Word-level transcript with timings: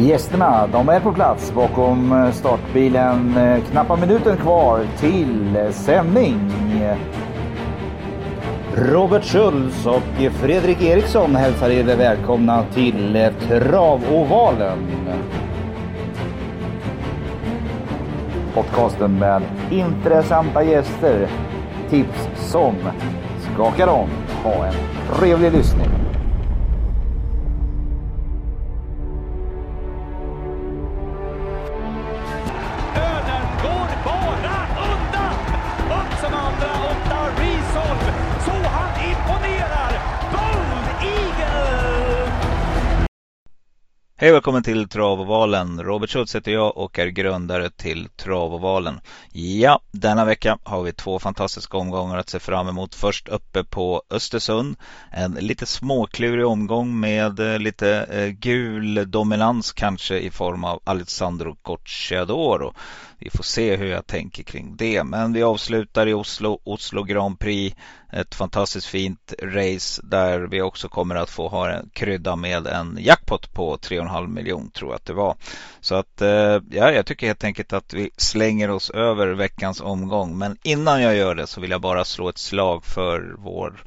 Gästerna 0.00 0.66
de 0.66 0.88
är 0.88 1.00
på 1.00 1.12
plats 1.12 1.52
bakom 1.54 2.12
eh, 2.12 2.32
startbilen. 2.32 3.36
Eh, 3.36 3.64
knappa 3.70 3.96
minuten 3.96 4.36
kvar 4.36 4.80
till 5.00 5.56
eh, 5.56 5.70
sändning. 5.70 6.40
Robert 8.74 9.24
Schultz 9.24 9.86
och 9.86 10.32
Fredrik 10.32 10.82
Eriksson 10.82 11.36
hälsar 11.36 11.70
er 11.70 11.96
välkomna 11.96 12.64
till 12.74 13.30
Travovalen. 13.48 14.78
Podcasten 18.54 19.18
med 19.18 19.42
intressanta 19.70 20.62
gäster, 20.62 21.28
tips 21.90 22.28
som 22.36 22.74
skakar 23.54 23.88
om. 23.88 24.08
Ha 24.44 24.66
en 24.66 24.74
trevlig 25.14 25.52
lyssning. 25.52 26.07
Hej 44.20 44.30
och 44.30 44.34
välkommen 44.34 44.62
till 44.62 44.88
Travovalen. 44.88 45.82
Robert 45.82 46.10
Schultz 46.10 46.36
heter 46.36 46.52
jag 46.52 46.76
och 46.76 46.98
är 46.98 47.06
grundare 47.06 47.70
till 47.70 48.08
Travovalen. 48.08 49.00
Ja, 49.32 49.80
denna 49.90 50.24
vecka 50.24 50.58
har 50.62 50.82
vi 50.82 50.92
två 50.92 51.18
fantastiska 51.18 51.76
omgångar 51.76 52.18
att 52.18 52.28
se 52.28 52.38
fram 52.38 52.68
emot. 52.68 52.94
Först 52.94 53.28
uppe 53.28 53.64
på 53.64 54.02
Östersund. 54.10 54.76
En 55.10 55.32
lite 55.32 55.66
småklurig 55.66 56.46
omgång 56.46 57.00
med 57.00 57.40
eh, 57.40 57.58
lite 57.58 58.06
eh, 58.10 58.28
gul 58.28 59.10
dominans 59.10 59.72
kanske 59.72 60.18
i 60.18 60.30
form 60.30 60.64
av 60.64 60.80
Alessandro 60.84 61.56
Gocciadoro. 61.62 62.74
Vi 63.18 63.30
får 63.30 63.44
se 63.44 63.76
hur 63.76 63.86
jag 63.86 64.06
tänker 64.06 64.42
kring 64.42 64.76
det. 64.76 65.04
Men 65.04 65.32
vi 65.32 65.42
avslutar 65.42 66.06
i 66.06 66.14
Oslo, 66.14 66.60
Oslo 66.64 67.02
Grand 67.02 67.38
Prix. 67.38 67.76
Ett 68.12 68.34
fantastiskt 68.34 68.86
fint 68.86 69.34
race 69.42 70.02
där 70.04 70.40
vi 70.40 70.62
också 70.62 70.88
kommer 70.88 71.14
att 71.14 71.30
få 71.30 71.48
ha 71.48 71.70
en 71.70 71.90
krydda 71.92 72.36
med 72.36 72.66
en 72.66 72.98
jackpot 73.00 73.52
på 73.52 73.76
3,5 73.76 74.28
miljon 74.28 74.70
tror 74.70 74.90
jag 74.90 74.96
att 74.96 75.04
det 75.04 75.12
var. 75.12 75.36
Så 75.80 75.94
att 75.94 76.22
eh, 76.22 76.60
ja, 76.70 76.92
jag 76.92 77.06
tycker 77.06 77.26
helt 77.26 77.44
enkelt 77.44 77.72
att 77.72 77.94
vi 77.94 78.10
slänger 78.16 78.70
oss 78.70 78.90
över 78.90 79.28
veckans 79.28 79.80
omgång. 79.80 80.38
Men 80.38 80.56
innan 80.62 81.02
jag 81.02 81.16
gör 81.16 81.34
det 81.34 81.46
så 81.46 81.60
vill 81.60 81.70
jag 81.70 81.80
bara 81.80 82.04
slå 82.04 82.28
ett 82.28 82.38
slag 82.38 82.84
för 82.84 83.34
vår 83.38 83.84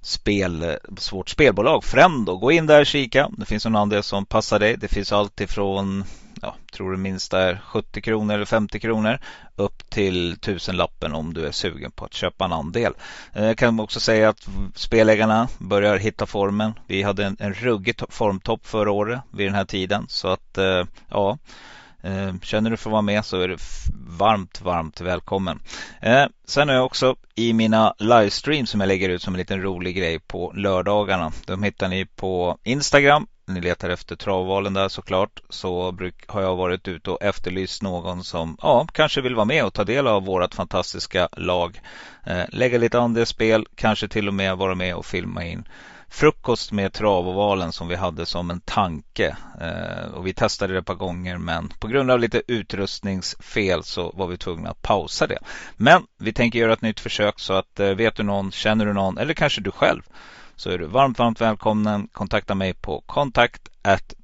spel, 0.00 0.76
vårt 1.12 1.28
spelbolag 1.28 1.84
Fremdo. 1.84 2.36
Gå 2.36 2.52
in 2.52 2.66
där 2.66 2.80
och 2.80 2.86
kika. 2.86 3.30
Det 3.36 3.46
finns 3.46 3.66
en 3.66 3.76
andel 3.76 4.02
som 4.02 4.26
passar 4.26 4.58
dig. 4.58 4.76
Det 4.76 4.88
finns 4.88 5.12
allt 5.12 5.40
ifrån 5.40 6.04
ja, 6.42 6.54
tror 6.72 6.92
det 6.92 6.98
minsta 6.98 7.40
är 7.40 7.60
70 7.64 8.00
kronor 8.00 8.34
eller 8.34 8.44
50 8.44 8.80
kronor 8.80 9.18
upp 9.56 9.90
till 9.90 10.36
tusenlappen 10.40 11.14
om 11.14 11.34
du 11.34 11.46
är 11.46 11.52
sugen 11.52 11.90
på 11.90 12.04
att 12.04 12.14
köpa 12.14 12.44
en 12.44 12.52
andel. 12.52 12.92
Eh, 13.32 13.44
jag 13.44 13.58
kan 13.58 13.80
också 13.80 14.00
säga 14.00 14.28
att 14.28 14.48
spelägarna 14.74 15.48
börjar 15.58 15.96
hitta 15.96 16.26
formen. 16.26 16.72
Vi 16.86 17.02
hade 17.02 17.24
en, 17.24 17.36
en 17.40 17.54
ruggig 17.54 18.00
formtopp 18.08 18.66
förra 18.66 18.90
året 18.90 19.20
vid 19.30 19.46
den 19.46 19.54
här 19.54 19.64
tiden 19.64 20.06
så 20.08 20.28
att 20.28 20.58
eh, 20.58 20.84
ja 21.10 21.38
eh, 22.02 22.34
Känner 22.42 22.70
du 22.70 22.76
för 22.76 22.90
att 22.90 22.92
vara 22.92 23.02
med 23.02 23.24
så 23.24 23.40
är 23.40 23.48
du 23.48 23.56
varmt, 24.18 24.60
varmt 24.60 25.00
välkommen. 25.00 25.60
Sen 26.46 26.68
har 26.68 26.74
jag 26.74 26.84
också 26.84 27.16
i 27.34 27.52
mina 27.52 27.94
livestreams 27.98 28.70
som 28.70 28.80
jag 28.80 28.88
lägger 28.88 29.08
ut 29.08 29.22
som 29.22 29.34
en 29.34 29.38
liten 29.38 29.62
rolig 29.62 29.96
grej 29.96 30.18
på 30.18 30.52
lördagarna. 30.56 31.32
De 31.46 31.62
hittar 31.62 31.88
ni 31.88 32.06
på 32.06 32.58
Instagram 32.62 33.26
ni 33.48 33.60
letar 33.60 33.90
efter 33.90 34.16
travvalen 34.16 34.74
där 34.74 34.88
såklart 34.88 35.40
så 35.48 35.92
bruk, 35.92 36.24
har 36.26 36.42
jag 36.42 36.56
varit 36.56 36.88
ute 36.88 37.10
och 37.10 37.22
efterlyst 37.22 37.82
någon 37.82 38.24
som 38.24 38.56
ja, 38.62 38.86
kanske 38.92 39.20
vill 39.20 39.34
vara 39.34 39.44
med 39.44 39.64
och 39.64 39.74
ta 39.74 39.84
del 39.84 40.06
av 40.06 40.24
vårt 40.24 40.54
fantastiska 40.54 41.28
lag. 41.32 41.80
Eh, 42.26 42.44
lägga 42.48 42.78
lite 42.78 42.98
andelsspel, 42.98 43.66
kanske 43.74 44.08
till 44.08 44.28
och 44.28 44.34
med 44.34 44.56
vara 44.56 44.74
med 44.74 44.94
och 44.94 45.06
filma 45.06 45.44
in 45.44 45.68
frukost 46.08 46.72
med 46.72 46.92
travovalen 46.92 47.72
som 47.72 47.88
vi 47.88 47.94
hade 47.94 48.26
som 48.26 48.50
en 48.50 48.60
tanke. 48.60 49.36
Eh, 49.60 50.14
och 50.14 50.26
vi 50.26 50.34
testade 50.34 50.72
det 50.72 50.78
ett 50.78 50.86
par 50.86 50.94
gånger 50.94 51.38
men 51.38 51.68
på 51.68 51.88
grund 51.88 52.10
av 52.10 52.20
lite 52.20 52.42
utrustningsfel 52.48 53.84
så 53.84 54.10
var 54.10 54.26
vi 54.26 54.36
tvungna 54.36 54.70
att 54.70 54.82
pausa 54.82 55.26
det. 55.26 55.38
Men 55.76 56.02
vi 56.18 56.32
tänker 56.32 56.58
göra 56.58 56.72
ett 56.72 56.82
nytt 56.82 57.00
försök 57.00 57.40
så 57.40 57.52
att 57.52 57.80
eh, 57.80 57.90
vet 57.90 58.16
du 58.16 58.22
någon, 58.22 58.52
känner 58.52 58.86
du 58.86 58.92
någon 58.92 59.18
eller 59.18 59.34
kanske 59.34 59.60
du 59.60 59.70
själv 59.70 60.02
så 60.58 60.70
är 60.70 60.78
du 60.78 60.86
varmt, 60.86 61.18
varmt 61.18 61.40
välkommen. 61.40 62.08
Kontakta 62.12 62.54
mig 62.54 62.74
på 62.74 63.00
kontakt 63.06 63.68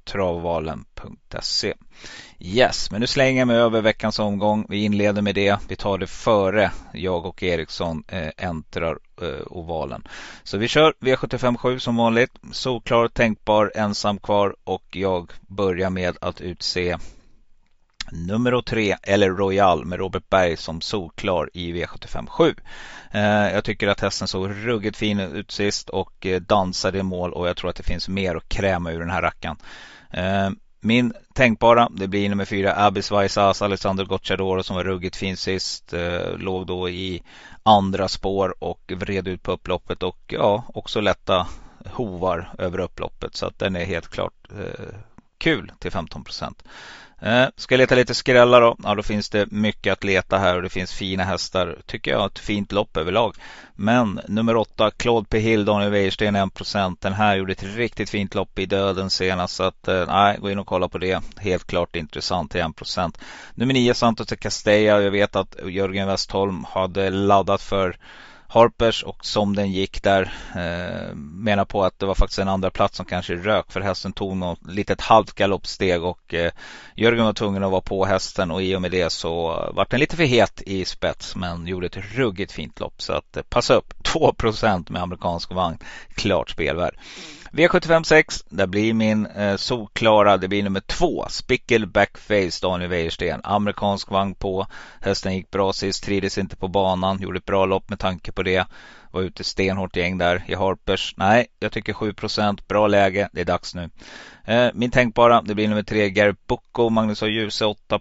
travvalen.se. 0.03 1.73
Yes, 2.39 2.91
men 2.91 3.01
nu 3.01 3.07
slänger 3.07 3.41
jag 3.41 3.47
mig 3.47 3.57
över 3.57 3.81
veckans 3.81 4.19
omgång. 4.19 4.65
Vi 4.69 4.83
inleder 4.83 5.21
med 5.21 5.35
det. 5.35 5.59
Vi 5.67 5.75
tar 5.75 5.97
det 5.97 6.07
före 6.07 6.71
jag 6.93 7.25
och 7.25 7.43
Eriksson 7.43 8.03
eh, 8.07 8.29
äntrar 8.37 8.97
eh, 9.21 9.47
ovalen. 9.47 10.07
Så 10.43 10.57
vi 10.57 10.67
kör 10.67 10.93
V757 10.99 11.79
som 11.79 11.95
vanligt. 11.95 12.31
Solklar, 12.51 13.07
tänkbar, 13.07 13.71
ensam 13.75 14.17
kvar 14.17 14.55
och 14.63 14.83
jag 14.91 15.31
börjar 15.41 15.89
med 15.89 16.17
att 16.21 16.41
utse 16.41 16.97
Nummer 18.11 18.61
tre, 18.61 18.95
eller 19.03 19.29
Royal 19.29 19.85
med 19.85 19.99
Robert 19.99 20.29
Berg 20.29 20.57
som 20.57 20.81
solklar 20.81 21.49
i 21.53 21.73
V75 21.73 22.27
7. 22.27 22.55
Eh, 23.11 23.53
jag 23.53 23.63
tycker 23.63 23.87
att 23.87 23.99
hästen 23.99 24.27
såg 24.27 24.49
ruggigt 24.49 24.97
fin 24.97 25.19
ut 25.19 25.51
sist 25.51 25.89
och 25.89 26.25
eh, 26.25 26.41
dansade 26.41 26.97
i 26.97 27.03
mål 27.03 27.33
och 27.33 27.47
jag 27.47 27.57
tror 27.57 27.69
att 27.69 27.75
det 27.75 27.83
finns 27.83 28.09
mer 28.09 28.35
att 28.35 28.49
kräma 28.49 28.91
ur 28.91 28.99
den 28.99 29.09
här 29.09 29.21
rackaren. 29.21 29.57
Eh, 30.11 30.49
min 30.79 31.13
tänkbara, 31.33 31.89
det 31.91 32.07
blir 32.07 32.29
nummer 32.29 32.45
fyra, 32.45 32.85
Abis 32.85 33.11
Vaisas, 33.11 33.61
Alexander 33.61 34.05
Gocciadoro 34.05 34.63
som 34.63 34.75
var 34.75 34.83
ruggigt 34.83 35.15
fin 35.15 35.37
sist. 35.37 35.93
Låg 36.37 36.67
då 36.67 36.89
i 36.89 37.23
andra 37.63 38.07
spår 38.07 38.55
och 38.59 38.93
vred 38.95 39.27
ut 39.27 39.43
på 39.43 39.51
upploppet 39.51 40.03
och 40.03 40.19
ja, 40.27 40.63
också 40.67 41.01
lätta 41.01 41.47
hovar 41.85 42.53
över 42.57 42.79
upploppet. 42.79 43.35
Så 43.35 43.45
att 43.45 43.59
den 43.59 43.75
är 43.75 43.85
helt 43.85 44.07
klart 44.07 44.33
kul 45.37 45.71
till 45.79 45.91
15 45.91 46.23
procent. 46.23 46.63
Eh, 47.25 47.47
ska 47.55 47.73
jag 47.73 47.79
leta 47.79 47.95
lite 47.95 48.15
skrällar 48.15 48.61
då? 48.61 48.75
Ja, 48.83 48.95
då 48.95 49.03
finns 49.03 49.29
det 49.29 49.51
mycket 49.51 49.93
att 49.93 50.03
leta 50.03 50.37
här 50.37 50.55
och 50.55 50.61
det 50.61 50.69
finns 50.69 50.93
fina 50.93 51.23
hästar. 51.23 51.77
Tycker 51.85 52.11
jag 52.11 52.25
ett 52.25 52.39
fint 52.39 52.71
lopp 52.71 52.97
överlag. 52.97 53.35
Men 53.75 54.21
nummer 54.27 54.55
åtta, 54.55 54.91
Claude 54.91 55.27
P. 55.29 55.39
Hill, 55.39 55.65
Daniel 55.65 55.91
Wäjersten 55.91 56.35
1%. 56.35 56.97
Den 56.99 57.13
här 57.13 57.35
gjorde 57.35 57.51
ett 57.51 57.63
riktigt 57.63 58.09
fint 58.09 58.35
lopp 58.35 58.59
i 58.59 58.65
döden 58.65 59.09
senast. 59.09 59.55
Så 59.55 59.63
att, 59.63 59.87
eh, 59.87 60.07
nej, 60.07 60.37
gå 60.39 60.49
in 60.49 60.59
och 60.59 60.67
kolla 60.67 60.87
på 60.87 60.97
det. 60.97 61.23
Helt 61.37 61.67
klart 61.67 61.95
intressant 61.95 62.51
till 62.51 62.61
1%. 62.61 63.17
Nummer 63.55 63.73
nio, 63.73 63.93
Santos 63.93 64.33
Castella. 64.39 65.01
Jag 65.01 65.11
vet 65.11 65.35
att 65.35 65.55
Jörgen 65.65 66.07
Westholm 66.07 66.65
hade 66.69 67.09
laddat 67.09 67.61
för 67.61 67.97
Harpers 68.55 69.03
och 69.03 69.25
som 69.25 69.55
den 69.55 69.71
gick 69.71 70.03
där 70.03 70.33
eh, 70.55 71.15
menar 71.15 71.65
på 71.65 71.83
att 71.83 71.99
det 71.99 72.05
var 72.05 72.15
faktiskt 72.15 72.39
en 72.39 72.47
andra 72.47 72.69
plats 72.69 72.97
som 72.97 73.05
kanske 73.05 73.35
rök 73.35 73.71
för 73.71 73.81
hästen 73.81 74.13
tog 74.13 74.37
något 74.37 74.59
litet 74.71 75.01
halvt 75.01 75.33
galoppsteg 75.33 76.03
och 76.03 76.33
eh, 76.33 76.51
Jörgen 76.95 77.25
var 77.25 77.33
tvungen 77.33 77.63
att 77.63 77.71
vara 77.71 77.81
på 77.81 78.05
hästen 78.05 78.51
och 78.51 78.63
i 78.63 78.75
och 78.75 78.81
med 78.81 78.91
det 78.91 79.09
så 79.09 79.63
vart 79.73 79.91
den 79.91 79.99
lite 79.99 80.15
för 80.15 80.23
het 80.23 80.61
i 80.65 80.85
spets 80.85 81.35
men 81.35 81.67
gjorde 81.67 81.85
ett 81.85 82.15
ruggigt 82.15 82.51
fint 82.51 82.79
lopp. 82.79 83.01
Så 83.01 83.13
att 83.13 83.37
eh, 83.37 83.43
passa 83.43 83.73
upp. 83.73 83.93
2% 84.03 84.91
med 84.91 85.01
amerikansk 85.01 85.51
vagn. 85.51 85.77
Klart 86.15 86.49
spelvärd. 86.49 86.95
Mm. 86.95 87.44
V75 87.55 88.03
6, 88.03 88.43
där 88.49 88.67
blir 88.67 88.93
min 88.93 89.25
eh, 89.25 89.55
solklara, 89.55 90.37
det 90.37 90.47
blir 90.47 90.63
nummer 90.63 90.79
två. 90.79 91.25
Spickle 91.29 91.85
Backface, 91.85 92.59
Daniel 92.61 92.89
Wäjersten. 92.89 93.41
Amerikansk 93.43 94.11
vagn 94.11 94.35
på. 94.35 94.67
Hästen 95.01 95.35
gick 95.35 95.51
bra 95.51 95.73
sist, 95.73 96.03
trivdes 96.03 96.37
inte 96.37 96.55
på 96.55 96.67
banan, 96.67 97.21
gjorde 97.21 97.37
ett 97.37 97.45
bra 97.45 97.65
lopp 97.65 97.89
med 97.89 97.99
tanke 97.99 98.31
på 98.31 98.43
det. 98.43 98.67
Var 99.11 99.21
ute 99.21 99.43
stenhårt 99.43 99.95
gäng 99.95 100.17
där 100.17 100.43
i 100.47 100.55
Harpers. 100.55 101.13
Nej, 101.17 101.47
jag 101.59 101.71
tycker 101.71 101.93
7% 101.93 102.59
bra 102.67 102.87
läge, 102.87 103.29
det 103.33 103.41
är 103.41 103.45
dags 103.45 103.75
nu. 103.75 103.89
Eh, 104.45 104.69
min 104.73 104.91
tänkbara, 104.91 105.41
det 105.41 105.55
blir 105.55 105.67
nummer 105.67 105.83
tre, 105.83 106.09
Gary 106.09 106.33
Bucco. 106.47 106.89
Magnus 106.89 107.21
har 107.21 107.27
Ljuse 107.27 107.65
8 107.65 107.99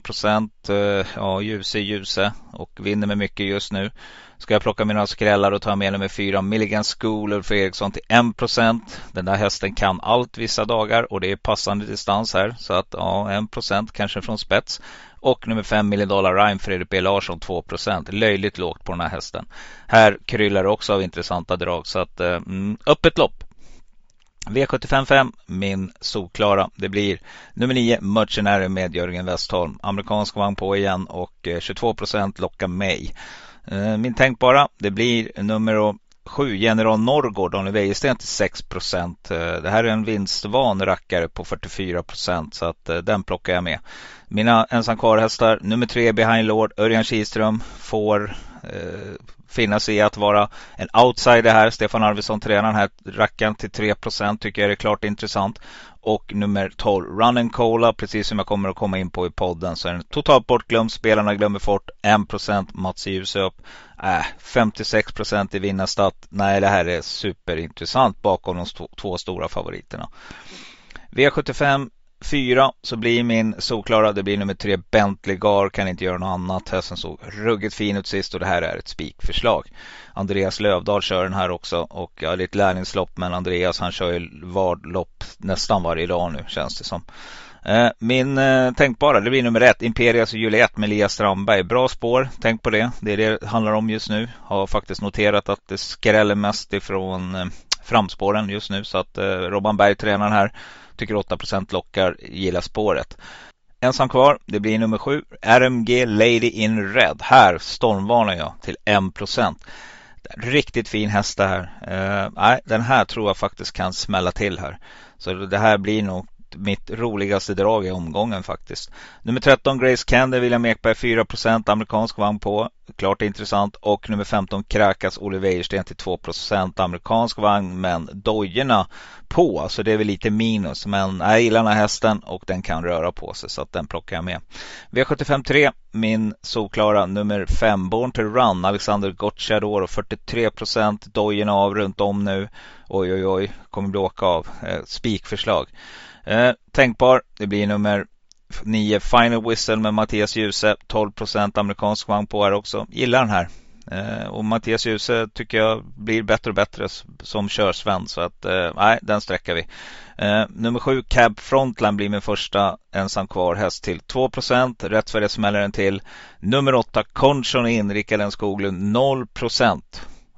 eh, 0.68 1.06
Ja, 1.16 1.40
Ljuse 1.40 1.78
Ljuse 1.78 2.32
och 2.52 2.70
vinner 2.80 3.06
med 3.06 3.18
mycket 3.18 3.46
just 3.46 3.72
nu. 3.72 3.90
Ska 4.38 4.54
jag 4.54 4.62
plocka 4.62 4.84
mina 4.84 5.06
skrällar 5.06 5.52
och 5.52 5.62
ta 5.62 5.76
med 5.76 5.92
nummer 5.92 6.08
fyra 6.08 6.42
Milligan 6.42 6.84
School 6.84 7.32
Ulf 7.32 7.52
Eriksson 7.52 7.92
till 7.92 8.02
1%. 8.08 8.80
Den 9.12 9.24
där 9.24 9.36
hästen 9.44 9.74
kan 9.74 10.00
allt 10.02 10.38
vissa 10.38 10.64
dagar 10.64 11.12
och 11.12 11.20
det 11.20 11.30
är 11.32 11.36
passande 11.36 11.86
distans 11.86 12.34
här. 12.34 12.54
Så 12.58 12.72
att 12.72 12.88
ja, 12.90 13.26
1% 13.30 13.88
kanske 13.92 14.22
från 14.22 14.38
spets. 14.38 14.80
Och 15.20 15.48
nummer 15.48 15.62
5 15.62 15.88
Million 15.88 16.08
Dollar 16.08 16.34
Rhyme 16.34 16.58
Fredrik 16.58 16.88
B 16.88 17.00
Larsson 17.00 17.40
2%. 17.40 18.12
Löjligt 18.12 18.58
lågt 18.58 18.84
på 18.84 18.92
den 18.92 19.00
här 19.00 19.08
hästen. 19.08 19.46
Här 19.86 20.18
kryllar 20.26 20.62
det 20.62 20.68
också 20.68 20.92
av 20.92 21.02
intressanta 21.02 21.56
drag. 21.56 21.86
Så 21.86 21.98
att 21.98 22.20
eh, 22.20 22.36
mm, 22.36 22.76
öppet 22.86 23.18
lopp. 23.18 23.44
V755, 24.46 25.32
min 25.46 25.92
solklara. 26.00 26.70
Det 26.76 26.88
blir 26.88 27.20
nummer 27.54 27.74
9, 27.74 28.00
Mercenary 28.00 28.68
med 28.68 28.94
Jörgen 28.94 29.26
Westholm. 29.26 29.78
Amerikansk 29.82 30.36
vagn 30.36 30.56
på 30.56 30.76
igen 30.76 31.06
och 31.06 31.48
eh, 31.48 31.56
22% 31.56 32.40
lockar 32.40 32.68
mig. 32.68 33.14
Eh, 33.66 33.96
min 33.96 34.14
tänkbara, 34.14 34.68
det 34.78 34.90
blir 34.90 35.42
nummer 35.42 35.94
7 36.26 36.56
General 36.56 37.00
Norrgård, 37.00 37.52
Daniel 37.52 37.74
Wäjersten 37.74 38.16
till 38.16 38.28
6 38.28 38.62
procent. 38.62 39.30
Eh, 39.30 39.38
det 39.38 39.70
här 39.70 39.84
är 39.84 39.88
en 39.88 40.04
vinstvan 40.04 40.86
rackare 40.86 41.28
på 41.28 41.44
44 41.44 42.02
procent 42.02 42.54
så 42.54 42.64
att 42.64 42.88
eh, 42.88 42.96
den 42.96 43.22
plockar 43.22 43.54
jag 43.54 43.64
med. 43.64 43.78
Mina 44.28 44.66
ensam 44.70 44.98
kvar-hästar, 44.98 45.58
nummer 45.62 45.86
3 45.86 46.12
Behind 46.12 46.48
Lord, 46.48 46.72
Örjan 46.76 47.04
Kihlström 47.04 47.62
får 47.78 48.36
eh, 48.62 49.14
finna 49.48 49.80
sig 49.80 49.94
i 49.94 50.00
att 50.00 50.16
vara 50.16 50.48
en 50.76 50.88
outsider 51.04 51.52
här. 51.52 51.70
Stefan 51.70 52.02
Arvidsson 52.02 52.40
tränar 52.40 52.62
den 52.62 52.74
här 52.74 52.90
rackaren 53.06 53.54
till 53.54 53.70
3 53.70 53.94
procent. 53.94 54.40
tycker 54.40 54.62
jag 54.62 54.70
är 54.70 54.74
klart 54.74 55.04
intressant. 55.04 55.60
Och 56.00 56.34
nummer 56.34 56.72
12 56.76 57.18
Run 57.18 57.38
and 57.38 57.52
Cola, 57.52 57.92
precis 57.92 58.28
som 58.28 58.38
jag 58.38 58.46
kommer 58.46 58.68
att 58.68 58.76
komma 58.76 58.98
in 58.98 59.10
på 59.10 59.26
i 59.26 59.30
podden 59.30 59.76
så 59.76 59.88
är 59.88 59.92
den 59.92 60.04
totalt 60.04 60.46
bortglömd. 60.46 60.92
Spelarna 60.92 61.34
glömmer 61.34 61.66
bort 61.66 61.90
1 62.02 62.28
procent. 62.28 62.74
Mats 62.74 63.06
Jusöp. 63.06 63.54
Äh, 64.04 64.24
56% 64.38 65.56
i 65.56 65.58
vinnarstat. 65.58 66.26
Nej, 66.28 66.60
det 66.60 66.68
här 66.68 66.84
är 66.84 67.02
superintressant 67.02 68.22
bakom 68.22 68.56
de 68.56 68.66
två 69.00 69.18
stora 69.18 69.48
favoriterna. 69.48 70.08
V75 71.10 71.90
4 72.24 72.72
så 72.82 72.96
blir 72.96 73.22
min 73.22 73.54
solklara, 73.58 74.12
det 74.12 74.22
blir 74.22 74.38
nummer 74.38 74.54
3 74.54 74.76
Bentley 74.76 75.36
Gar, 75.36 75.68
kan 75.68 75.88
inte 75.88 76.04
göra 76.04 76.18
något 76.18 76.34
annat. 76.34 76.68
Hästen 76.68 76.96
såg 76.96 77.18
ruggigt 77.22 77.74
fin 77.74 77.96
ut 77.96 78.06
sist 78.06 78.34
och 78.34 78.40
det 78.40 78.46
här 78.46 78.62
är 78.62 78.76
ett 78.76 78.88
spikförslag. 78.88 79.72
Andreas 80.14 80.60
Lövdahl 80.60 81.02
kör 81.02 81.24
den 81.24 81.34
här 81.34 81.50
också 81.50 81.78
och 81.78 82.12
ja, 82.20 82.36
det 82.36 82.42
är 82.42 82.48
ett 82.48 82.54
lärlingslopp 82.54 83.16
men 83.16 83.34
Andreas 83.34 83.80
han 83.80 83.92
kör 83.92 84.12
ju 84.12 84.28
lopp 84.84 85.24
nästan 85.38 85.82
varje 85.82 86.06
dag 86.06 86.32
nu 86.32 86.44
känns 86.48 86.78
det 86.78 86.84
som. 86.84 87.04
Eh, 87.64 87.90
min 87.98 88.38
eh, 88.38 88.72
tänkbara, 88.72 89.20
det 89.20 89.30
blir 89.30 89.42
nummer 89.42 89.60
ett, 89.60 89.82
Imperias 89.82 90.32
och 90.32 90.38
Juliet 90.38 90.76
med 90.76 90.88
Lia 90.88 91.08
Strandberg. 91.08 91.62
Bra 91.62 91.88
spår, 91.88 92.28
tänk 92.40 92.62
på 92.62 92.70
det. 92.70 92.90
Det 93.00 93.12
är 93.12 93.16
det 93.16 93.38
det 93.40 93.46
handlar 93.46 93.72
om 93.72 93.90
just 93.90 94.10
nu. 94.10 94.28
Har 94.42 94.66
faktiskt 94.66 95.02
noterat 95.02 95.48
att 95.48 95.60
det 95.68 95.78
skräller 95.78 96.34
mest 96.34 96.72
ifrån 96.72 97.34
eh, 97.34 97.46
framspåren 97.84 98.48
just 98.48 98.70
nu 98.70 98.84
så 98.84 98.98
att 98.98 99.18
Robban 99.18 99.76
Berg 99.76 99.94
tränaren 99.94 100.32
här. 100.32 100.52
Tycker 100.96 101.14
8% 101.14 101.72
lockar, 101.72 102.16
gillar 102.20 102.60
spåret. 102.60 103.16
Ensam 103.80 104.08
kvar, 104.08 104.38
det 104.46 104.60
blir 104.60 104.78
nummer 104.78 104.98
7. 104.98 105.22
RMG 105.42 106.06
Lady 106.06 106.48
in 106.48 106.94
Red. 106.94 107.18
Här 107.22 107.58
stormvarnar 107.58 108.34
jag 108.34 108.52
till 108.62 108.76
1% 108.84 109.54
Riktigt 110.36 110.88
fin 110.88 111.08
häst 111.08 111.38
det 111.38 111.46
här. 111.46 111.70
Nej, 112.36 112.60
den 112.64 112.80
här 112.80 113.04
tror 113.04 113.28
jag 113.28 113.36
faktiskt 113.36 113.72
kan 113.72 113.92
smälla 113.92 114.32
till 114.32 114.58
här. 114.58 114.78
Så 115.18 115.32
det 115.32 115.58
här 115.58 115.78
blir 115.78 116.02
nog 116.02 116.26
mitt 116.56 116.90
roligaste 116.90 117.54
drag 117.54 117.86
i 117.86 117.90
omgången 117.90 118.42
faktiskt. 118.42 118.90
Nummer 119.22 119.40
13 119.40 119.78
Grace 119.78 120.04
Candy 120.06 120.38
William 120.38 120.64
Ekberg 120.64 120.94
4% 120.94 121.70
amerikansk 121.70 122.18
vagn 122.18 122.38
på. 122.38 122.68
Klart 122.96 123.22
intressant. 123.22 123.76
Och 123.76 124.10
nummer 124.10 124.24
15 124.24 124.64
Krakas 124.64 125.18
Olle 125.18 125.38
Wäjersten 125.38 125.84
till 125.84 125.96
2 125.96 126.18
amerikansk 126.76 127.38
vagn 127.38 127.80
men 127.80 128.08
dojorna 128.12 128.86
på. 129.28 129.66
Så 129.68 129.82
det 129.82 129.92
är 129.92 129.96
väl 129.96 130.06
lite 130.06 130.30
minus. 130.30 130.86
Men 130.86 131.20
jag 131.20 131.40
gillar 131.40 131.62
den 131.62 131.72
här 131.72 131.80
hästen 131.80 132.18
och 132.18 132.44
den 132.46 132.62
kan 132.62 132.84
röra 132.84 133.12
på 133.12 133.34
sig 133.34 133.50
så 133.50 133.62
att 133.62 133.72
den 133.72 133.86
plockar 133.86 134.16
jag 134.16 134.24
med. 134.24 134.40
V75 134.90 135.42
3 135.42 135.70
min 135.94 136.34
solklara 136.42 137.06
nummer 137.06 137.46
5 137.46 137.88
Born 137.88 138.12
to 138.12 138.22
Run 138.22 138.64
Alexander 138.64 139.10
Gocciador 139.10 139.82
och 139.82 139.90
43% 139.90 141.08
dojorna 141.12 141.54
av 141.54 141.74
runt 141.74 142.00
om 142.00 142.24
nu. 142.24 142.48
Oj 142.88 143.12
oj 143.12 143.26
oj, 143.26 143.52
kommer 143.70 143.88
bli 143.88 144.00
åka 144.00 144.26
av. 144.26 144.46
Eh, 144.62 144.84
spikförslag. 144.84 145.66
Eh, 146.24 146.52
tänkbar, 146.72 147.22
det 147.38 147.46
blir 147.46 147.66
nummer 147.66 148.06
9 148.62 149.00
Final 149.00 149.48
Whistle 149.48 149.76
med 149.76 149.94
Mattias 149.94 150.36
Djuse. 150.36 150.76
12% 150.88 151.58
amerikansk 151.58 152.08
vagn 152.08 152.26
på 152.26 152.44
här 152.44 152.52
också. 152.52 152.86
Gillar 152.90 153.20
den 153.20 153.30
här. 153.30 153.48
Eh, 153.90 154.26
och 154.26 154.44
Mattias 154.44 154.86
Djuse 154.86 155.28
tycker 155.34 155.58
jag 155.58 155.84
blir 155.84 156.22
bättre 156.22 156.50
och 156.50 156.54
bättre 156.54 156.88
som 157.22 157.48
körsven. 157.48 158.08
Så 158.08 158.20
att 158.20 158.44
eh, 158.44 158.70
nej, 158.76 158.98
den 159.02 159.20
sträcker 159.20 159.54
vi. 159.54 159.66
Eh, 160.18 160.44
nummer 160.48 160.80
7 160.80 161.02
Cab 161.02 161.40
Frontline 161.40 161.96
blir 161.96 162.08
min 162.08 162.20
första 162.20 162.76
ensam 162.94 163.28
kvar 163.28 163.54
häst 163.54 163.84
till 163.84 164.00
2 164.00 164.30
Rätt 164.78 165.10
för 165.10 165.20
det 165.20 165.28
smäller 165.28 165.60
den 165.60 165.72
till. 165.72 166.02
Nummer 166.40 166.74
8 166.74 167.04
Conchon 167.12 167.66
in, 167.66 167.92
Rickard 167.92 168.32
Skoglund 168.32 168.92
0 168.92 169.26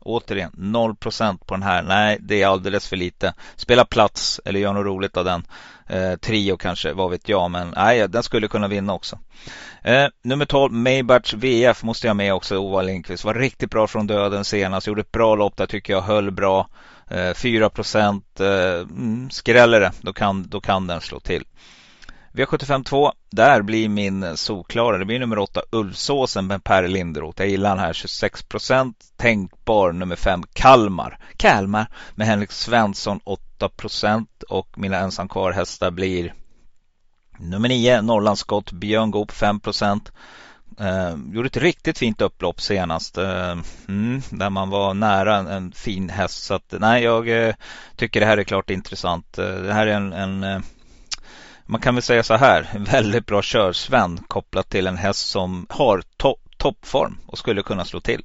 Återigen 0.06 0.50
0% 0.56 1.38
på 1.46 1.54
den 1.54 1.62
här. 1.62 1.82
Nej, 1.82 2.18
det 2.20 2.42
är 2.42 2.46
alldeles 2.46 2.88
för 2.88 2.96
lite. 2.96 3.34
Spela 3.56 3.84
plats 3.84 4.40
eller 4.44 4.60
gör 4.60 4.72
något 4.72 4.86
roligt 4.86 5.16
av 5.16 5.24
den. 5.24 5.46
Eh, 5.88 6.16
trio 6.16 6.56
kanske, 6.56 6.92
vad 6.92 7.10
vet 7.10 7.28
jag. 7.28 7.50
Men 7.50 7.72
nej, 7.76 8.08
den 8.08 8.22
skulle 8.22 8.48
kunna 8.48 8.68
vinna 8.68 8.94
också. 8.94 9.18
Eh, 9.82 10.06
nummer 10.24 10.44
12, 10.44 10.72
Maybach 10.72 11.34
VF 11.34 11.82
måste 11.82 12.06
jag 12.06 12.16
med 12.16 12.34
också. 12.34 12.56
Ova 12.56 12.82
Lindqvist 12.82 13.24
var 13.24 13.34
riktigt 13.34 13.70
bra 13.70 13.86
från 13.86 14.06
döden 14.06 14.44
senast. 14.44 14.86
Gjorde 14.86 15.00
ett 15.00 15.12
bra 15.12 15.34
lopp 15.34 15.56
där 15.56 15.66
tycker 15.66 15.92
jag. 15.92 16.02
Höll 16.02 16.30
bra. 16.30 16.68
Eh, 17.10 17.34
4%, 17.34 18.40
Eh, 18.40 18.80
mm, 18.80 19.30
skräller 19.30 19.80
det, 19.80 19.92
då 20.00 20.12
kan, 20.12 20.48
då 20.48 20.60
kan 20.60 20.86
den 20.86 21.00
slå 21.00 21.20
till. 21.20 21.44
V75 22.36 22.84
2, 22.84 23.12
där 23.30 23.62
blir 23.62 23.88
min 23.88 24.36
solklara. 24.36 24.98
Det 24.98 25.04
blir 25.04 25.18
nummer 25.18 25.38
8 25.38 25.62
Ulfsåsen 25.70 26.46
med 26.46 26.64
Per 26.64 26.88
Linderoth. 26.88 27.42
Jag 27.42 27.50
gillar 27.50 27.70
den 27.70 27.78
här 27.78 27.92
26 27.92 28.42
procent. 28.42 29.04
Tänkbar 29.16 29.92
nummer 29.92 30.16
5 30.16 30.42
Kalmar. 30.52 31.18
Kalmar 31.36 31.86
med 32.14 32.26
Henrik 32.26 32.52
Svensson 32.52 33.20
8 33.24 33.68
procent. 33.68 34.42
Och 34.48 34.78
mina 34.78 34.98
ensam 34.98 35.28
kvar 35.28 35.52
hästar 35.52 35.90
blir 35.90 36.34
nummer 37.38 37.68
9 37.68 38.02
Norrlandsskott 38.02 38.72
Björn 38.72 39.10
Goop 39.10 39.32
5 39.32 39.60
procent. 39.60 40.12
Eh, 40.80 41.14
gjorde 41.32 41.46
ett 41.46 41.56
riktigt 41.56 41.98
fint 41.98 42.20
upplopp 42.20 42.60
senast. 42.60 43.18
Eh, 43.18 43.58
mm, 43.88 44.22
där 44.30 44.50
man 44.50 44.70
var 44.70 44.94
nära 44.94 45.36
en, 45.36 45.46
en, 45.46 45.72
fin 45.72 46.08
häst. 46.08 46.44
Så 46.44 46.54
att, 46.54 46.74
nej, 46.78 47.02
jag 47.02 47.28
eh, 47.28 47.54
tycker 47.96 48.20
det 48.20 48.26
här 48.26 48.38
är 48.38 48.44
klart 48.44 48.70
intressant. 48.70 49.38
Eh, 49.38 49.54
det 49.54 49.72
här 49.72 49.86
är 49.86 49.94
en, 49.94 50.12
en 50.12 50.44
eh, 50.44 50.60
man 51.66 51.80
kan 51.80 51.94
väl 51.94 52.02
säga 52.02 52.22
så 52.22 52.34
här, 52.34 52.68
väldigt 52.78 53.26
bra 53.26 53.42
körsvän 53.42 54.18
kopplat 54.28 54.68
till 54.68 54.86
en 54.86 54.96
häst 54.96 55.28
som 55.28 55.66
har 55.68 56.02
to 56.16 56.34
toppform 56.56 57.18
och 57.26 57.38
skulle 57.38 57.62
kunna 57.62 57.84
slå 57.84 58.00
till. 58.00 58.22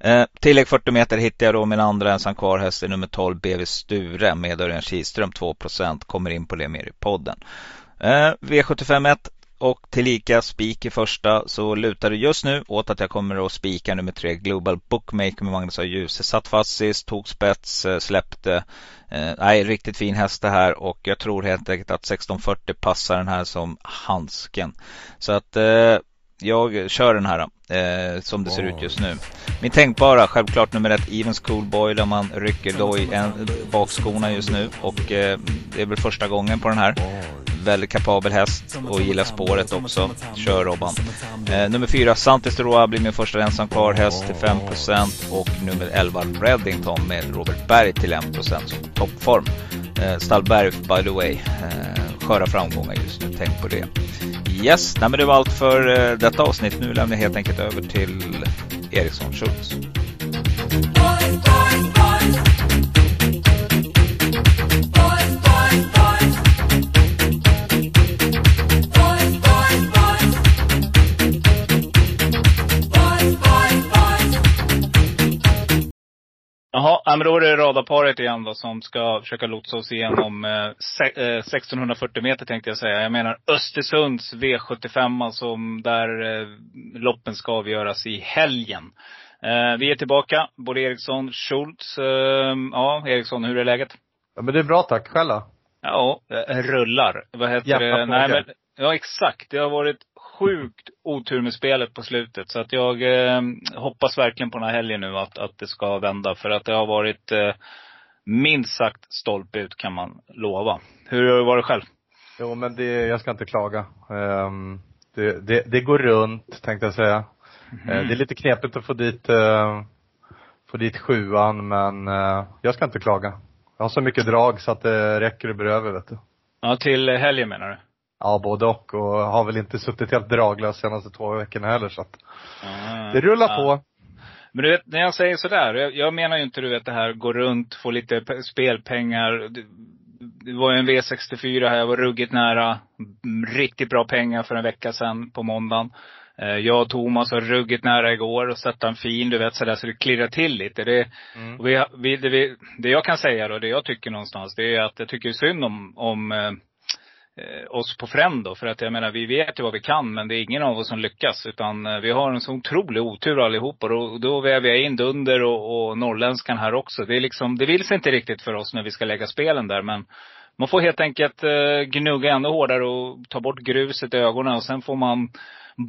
Eh, 0.00 0.24
tillägg 0.40 0.68
40 0.68 0.90
meter 0.90 1.18
hittar 1.18 1.46
jag 1.46 1.54
då 1.54 1.66
min 1.66 1.80
andra 1.80 2.12
ensam 2.12 2.34
kvar 2.34 2.58
häst 2.58 2.82
i 2.82 2.88
nummer 2.88 3.06
12 3.06 3.40
BV 3.40 3.64
Sture 3.64 4.34
med 4.34 4.60
Örjan 4.60 4.82
Kihlström 4.82 5.30
2% 5.30 6.04
Kommer 6.06 6.30
in 6.30 6.46
på 6.46 6.56
det 6.56 6.68
mer 6.68 6.88
i 6.88 6.92
podden. 7.00 7.36
Eh, 8.00 8.32
V75 8.40 9.16
och 9.64 9.90
tillika 9.90 10.42
spik 10.42 10.84
i 10.84 10.90
första 10.90 11.48
så 11.48 11.74
lutar 11.74 12.10
det 12.10 12.16
just 12.16 12.44
nu 12.44 12.64
åt 12.68 12.90
att 12.90 13.00
jag 13.00 13.10
kommer 13.10 13.46
att 13.46 13.52
spika 13.52 13.94
nummer 13.94 14.12
tre 14.12 14.34
Global 14.34 14.78
Bookmaker 14.88 15.44
med 15.44 15.52
Magnus 15.52 15.78
A. 15.78 15.84
Djuse. 15.84 16.22
Satt 16.22 16.48
fast 16.48 16.76
sist, 16.76 17.06
tog 17.06 17.28
spets, 17.28 17.84
eh, 17.84 17.98
släppte. 17.98 18.64
Eh, 19.10 19.32
nej, 19.38 19.64
riktigt 19.64 19.96
fin 19.96 20.14
häst 20.14 20.42
det 20.42 20.50
här 20.50 20.78
och 20.78 20.98
jag 21.02 21.18
tror 21.18 21.42
helt 21.42 21.68
enkelt 21.68 21.90
att 21.90 22.04
1640 22.04 22.74
passar 22.80 23.16
den 23.16 23.28
här 23.28 23.44
som 23.44 23.76
handsken. 23.82 24.74
Så 25.18 25.32
att 25.32 25.56
eh, 25.56 25.98
jag 26.40 26.90
kör 26.90 27.14
den 27.14 27.26
här 27.26 27.48
eh, 27.68 28.20
som 28.22 28.44
det 28.44 28.50
ser 28.50 28.62
ut 28.62 28.82
just 28.82 29.00
nu. 29.00 29.16
Min 29.62 29.70
tänkbara, 29.70 30.26
självklart 30.26 30.72
nummer 30.72 30.90
ett, 30.90 31.08
Evens 31.12 31.40
Coolboy 31.40 31.94
där 31.94 32.06
man 32.06 32.30
rycker 32.34 32.74
då 32.78 32.98
i 32.98 33.08
en, 33.12 33.48
bakskorna 33.70 34.32
just 34.32 34.50
nu 34.50 34.68
och 34.80 35.12
eh, 35.12 35.38
det 35.76 35.82
är 35.82 35.86
väl 35.86 35.98
första 35.98 36.28
gången 36.28 36.60
på 36.60 36.68
den 36.68 36.78
här 36.78 36.94
väldigt 37.64 37.90
kapabel 37.90 38.32
häst 38.32 38.78
och 38.88 39.02
gillar 39.02 39.24
spåret 39.24 39.72
också. 39.72 40.10
Kör 40.34 40.64
Robban. 40.64 40.94
Eh, 41.50 41.70
nummer 41.70 41.86
fyra 41.86 42.14
Santis 42.14 42.60
Roa 42.60 42.86
blir 42.86 43.00
min 43.00 43.12
första 43.12 43.42
ensam 43.42 43.68
kvar 43.68 43.92
häst 43.92 44.26
till 44.26 44.34
5% 44.34 45.30
och 45.30 45.48
nummer 45.62 45.86
11 45.92 46.24
Reddington 46.40 47.08
med 47.08 47.34
Robert 47.34 47.68
Berg 47.68 47.92
till 47.92 48.12
1% 48.14 48.42
som 48.42 48.78
toppform. 48.94 49.44
Eh, 50.02 50.18
Stallberg 50.18 50.70
by 50.70 51.02
the 51.02 51.10
way. 51.10 51.32
Eh, 51.32 52.02
sköra 52.20 52.46
framgångar 52.46 52.94
just 52.94 53.20
nu, 53.22 53.34
tänk 53.38 53.60
på 53.60 53.68
det. 53.68 53.84
Yes, 54.62 54.94
nej, 55.00 55.10
men 55.10 55.18
det 55.18 55.24
var 55.24 55.34
allt 55.34 55.52
för 55.52 56.10
eh, 56.10 56.18
detta 56.18 56.42
avsnitt. 56.42 56.80
Nu 56.80 56.94
lämnar 56.94 57.16
jag 57.16 57.22
helt 57.22 57.36
enkelt 57.36 57.53
över 57.58 57.82
till 57.82 58.44
Eriksson 58.92 59.32
Schultz. 59.32 59.74
Jaha, 76.76 77.16
men 77.16 77.24
då 77.24 77.36
är 77.36 77.40
det 77.40 77.56
radarparet 77.56 78.18
igen 78.18 78.44
då 78.44 78.54
som 78.54 78.82
ska 78.82 79.20
försöka 79.20 79.46
lotsa 79.46 79.76
oss 79.76 79.92
igenom 79.92 80.44
eh, 80.44 80.70
se, 80.78 81.04
eh, 81.04 81.38
1640 81.38 82.22
meter 82.22 82.46
tänkte 82.46 82.70
jag 82.70 82.78
säga. 82.78 83.02
Jag 83.02 83.12
menar 83.12 83.38
Östersunds 83.46 84.34
V75 84.34 85.30
som 85.30 85.82
där 85.82 86.22
eh, 86.22 86.48
loppen 86.94 87.34
ska 87.34 87.52
avgöras 87.52 88.06
i 88.06 88.20
helgen. 88.20 88.84
Eh, 89.42 89.76
vi 89.78 89.90
är 89.90 89.96
tillbaka, 89.96 90.48
både 90.56 90.80
Eriksson, 90.80 91.32
Schultz. 91.32 91.98
Eh, 91.98 92.54
ja, 92.72 93.08
Eriksson, 93.08 93.44
hur 93.44 93.56
är 93.56 93.64
läget? 93.64 93.94
Ja 94.36 94.42
men 94.42 94.54
det 94.54 94.60
är 94.60 94.64
bra 94.64 94.82
tack, 94.82 95.08
själv? 95.08 95.30
Ja, 95.82 96.20
rullar. 96.48 97.24
Vad 97.32 97.50
heter 97.50 97.70
Jävla 97.70 97.96
det? 97.96 98.06
Nej, 98.06 98.28
men, 98.28 98.44
ja 98.76 98.94
exakt. 98.94 99.50
Det 99.50 99.58
har 99.58 99.70
varit 99.70 99.98
sjukt 100.38 100.88
otur 101.04 101.40
med 101.40 101.52
spelet 101.52 101.94
på 101.94 102.02
slutet. 102.02 102.50
Så 102.50 102.60
att 102.60 102.72
jag 102.72 103.02
eh, 103.02 103.42
hoppas 103.74 104.18
verkligen 104.18 104.50
på 104.50 104.58
den 104.58 104.68
här 104.68 104.74
helgen 104.74 105.00
nu 105.00 105.16
att, 105.18 105.38
att 105.38 105.58
det 105.58 105.66
ska 105.66 105.98
vända. 105.98 106.34
För 106.34 106.50
att 106.50 106.64
det 106.64 106.72
har 106.72 106.86
varit 106.86 107.32
eh, 107.32 107.54
minst 108.26 108.76
sagt 108.76 109.12
stolpe 109.12 109.58
ut 109.58 109.76
kan 109.76 109.92
man 109.92 110.20
lova. 110.28 110.80
Hur 111.08 111.30
har 111.30 111.38
det 111.38 111.44
varit 111.44 111.64
själv? 111.64 111.82
Jo 112.38 112.54
men 112.54 112.76
det, 112.76 113.06
jag 113.06 113.20
ska 113.20 113.30
inte 113.30 113.44
klaga. 113.44 113.84
Um, 114.08 114.80
det, 115.14 115.46
det, 115.46 115.62
det, 115.66 115.80
går 115.80 115.98
runt 115.98 116.62
tänkte 116.62 116.86
jag 116.86 116.94
säga. 116.94 117.24
Mm. 117.88 118.08
det 118.08 118.14
är 118.14 118.16
lite 118.16 118.34
knepigt 118.34 118.76
att 118.76 118.86
få 118.86 118.92
dit, 118.92 119.28
uh, 119.30 119.82
få 120.70 120.76
dit 120.76 120.98
sjuan 120.98 121.68
men 121.68 122.08
uh, 122.08 122.44
jag 122.62 122.74
ska 122.74 122.84
inte 122.84 122.98
klaga. 122.98 123.32
Jag 123.78 123.84
har 123.84 123.88
så 123.88 124.00
mycket 124.00 124.26
drag 124.26 124.60
så 124.60 124.70
att 124.70 124.82
det 124.82 125.20
räcker 125.20 125.48
och 125.48 125.56
blir 125.56 125.66
över 125.66 125.92
vet 125.92 126.08
du. 126.08 126.18
Ja, 126.60 126.76
till 126.76 127.08
helgen 127.08 127.48
menar 127.48 127.68
du? 127.68 127.76
Ja, 128.24 128.40
både 128.42 128.66
och. 128.66 128.94
Och 128.94 129.18
har 129.18 129.44
väl 129.44 129.56
inte 129.56 129.78
suttit 129.78 130.12
helt 130.12 130.28
draglös 130.28 130.76
senaste 130.76 131.10
två 131.10 131.34
veckorna 131.34 131.68
heller 131.68 131.88
så 131.88 132.00
att 132.00 132.16
mm. 132.62 133.12
det 133.12 133.20
rullar 133.20 133.48
ja. 133.48 133.56
på. 133.56 133.84
Men 134.52 134.62
du 134.62 134.70
vet, 134.70 134.86
när 134.86 135.00
jag 135.00 135.14
säger 135.14 135.36
sådär, 135.36 135.74
jag, 135.74 135.94
jag 135.94 136.14
menar 136.14 136.36
ju 136.36 136.42
inte 136.42 136.60
du 136.60 136.70
vet 136.70 136.84
det 136.84 136.92
här, 136.92 137.12
gå 137.12 137.32
runt, 137.32 137.74
få 137.74 137.90
lite 137.90 138.42
spelpengar. 138.42 139.32
Det, 139.32 139.64
det 140.44 140.52
var 140.52 140.72
ju 140.72 140.78
en 140.78 140.88
V64 140.88 141.68
här, 141.68 141.76
jag 141.76 141.86
var 141.86 141.96
ruggigt 141.96 142.32
nära. 142.32 142.78
Riktigt 143.54 143.88
bra 143.88 144.04
pengar 144.04 144.42
för 144.42 144.54
en 144.54 144.64
vecka 144.64 144.92
sedan 144.92 145.30
på 145.30 145.42
måndagen. 145.42 145.90
Eh, 146.38 146.56
jag 146.56 146.82
och 146.82 146.90
Thomas 146.90 147.32
var 147.32 147.40
ruggigt 147.40 147.84
nära 147.84 148.12
igår 148.12 148.48
och 148.48 148.58
sätta 148.58 148.88
en 148.88 148.94
fin, 148.94 149.30
du 149.30 149.38
vet 149.38 149.54
sådär 149.54 149.74
så 149.74 149.86
det 149.86 149.94
klirrar 149.94 150.28
till 150.28 150.56
lite. 150.56 150.84
Det, 150.84 151.08
mm. 151.36 151.64
vi, 151.64 151.84
vi, 151.98 152.16
det, 152.16 152.28
vi, 152.28 152.56
det 152.78 152.88
jag 152.88 153.04
kan 153.04 153.18
säga 153.18 153.48
då, 153.48 153.58
det 153.58 153.68
jag 153.68 153.84
tycker 153.84 154.10
någonstans, 154.10 154.54
det 154.54 154.76
är 154.76 154.80
att 154.80 154.98
jag 154.98 155.08
tycker 155.08 155.32
synd 155.32 155.64
om, 155.64 155.92
om 155.96 156.32
eh, 156.32 156.52
Eh, 157.36 157.76
oss 157.76 157.96
på 157.96 158.06
Frend 158.06 158.44
då. 158.44 158.54
För 158.54 158.66
att 158.66 158.80
jag 158.80 158.92
menar, 158.92 159.10
vi 159.10 159.26
vet 159.26 159.58
ju 159.58 159.62
vad 159.62 159.72
vi 159.72 159.80
kan, 159.80 160.14
men 160.14 160.28
det 160.28 160.34
är 160.34 160.42
ingen 160.42 160.62
av 160.62 160.78
oss 160.78 160.88
som 160.88 160.98
lyckas. 160.98 161.46
Utan 161.46 161.86
eh, 161.86 161.98
vi 161.98 162.10
har 162.10 162.32
en 162.32 162.40
så 162.40 162.52
otrolig 162.52 163.02
otur 163.02 163.40
allihopa. 163.40 163.86
Och 163.86 164.20
då 164.20 164.40
väver 164.40 164.68
jag 164.68 164.82
in 164.82 164.96
Dunder 164.96 165.42
och, 165.42 165.88
och 165.88 165.98
norrländskan 165.98 166.58
här 166.58 166.74
också. 166.74 167.04
Det 167.04 167.16
är 167.16 167.20
liksom, 167.20 167.58
det 167.58 167.66
vill 167.66 167.84
sig 167.84 167.94
inte 167.94 168.10
riktigt 168.10 168.42
för 168.42 168.54
oss 168.54 168.74
när 168.74 168.82
vi 168.82 168.90
ska 168.90 169.04
lägga 169.04 169.26
spelen 169.26 169.68
där. 169.68 169.82
Men 169.82 170.04
man 170.58 170.68
får 170.68 170.80
helt 170.80 171.00
enkelt 171.00 171.44
eh, 171.44 171.80
gnugga 171.86 172.32
ännu 172.32 172.48
hårdare 172.48 172.86
och 172.86 173.18
ta 173.28 173.40
bort 173.40 173.58
gruset 173.58 174.14
i 174.14 174.16
ögonen. 174.16 174.54
Och 174.54 174.64
sen 174.64 174.82
får 174.82 174.96
man 174.96 175.28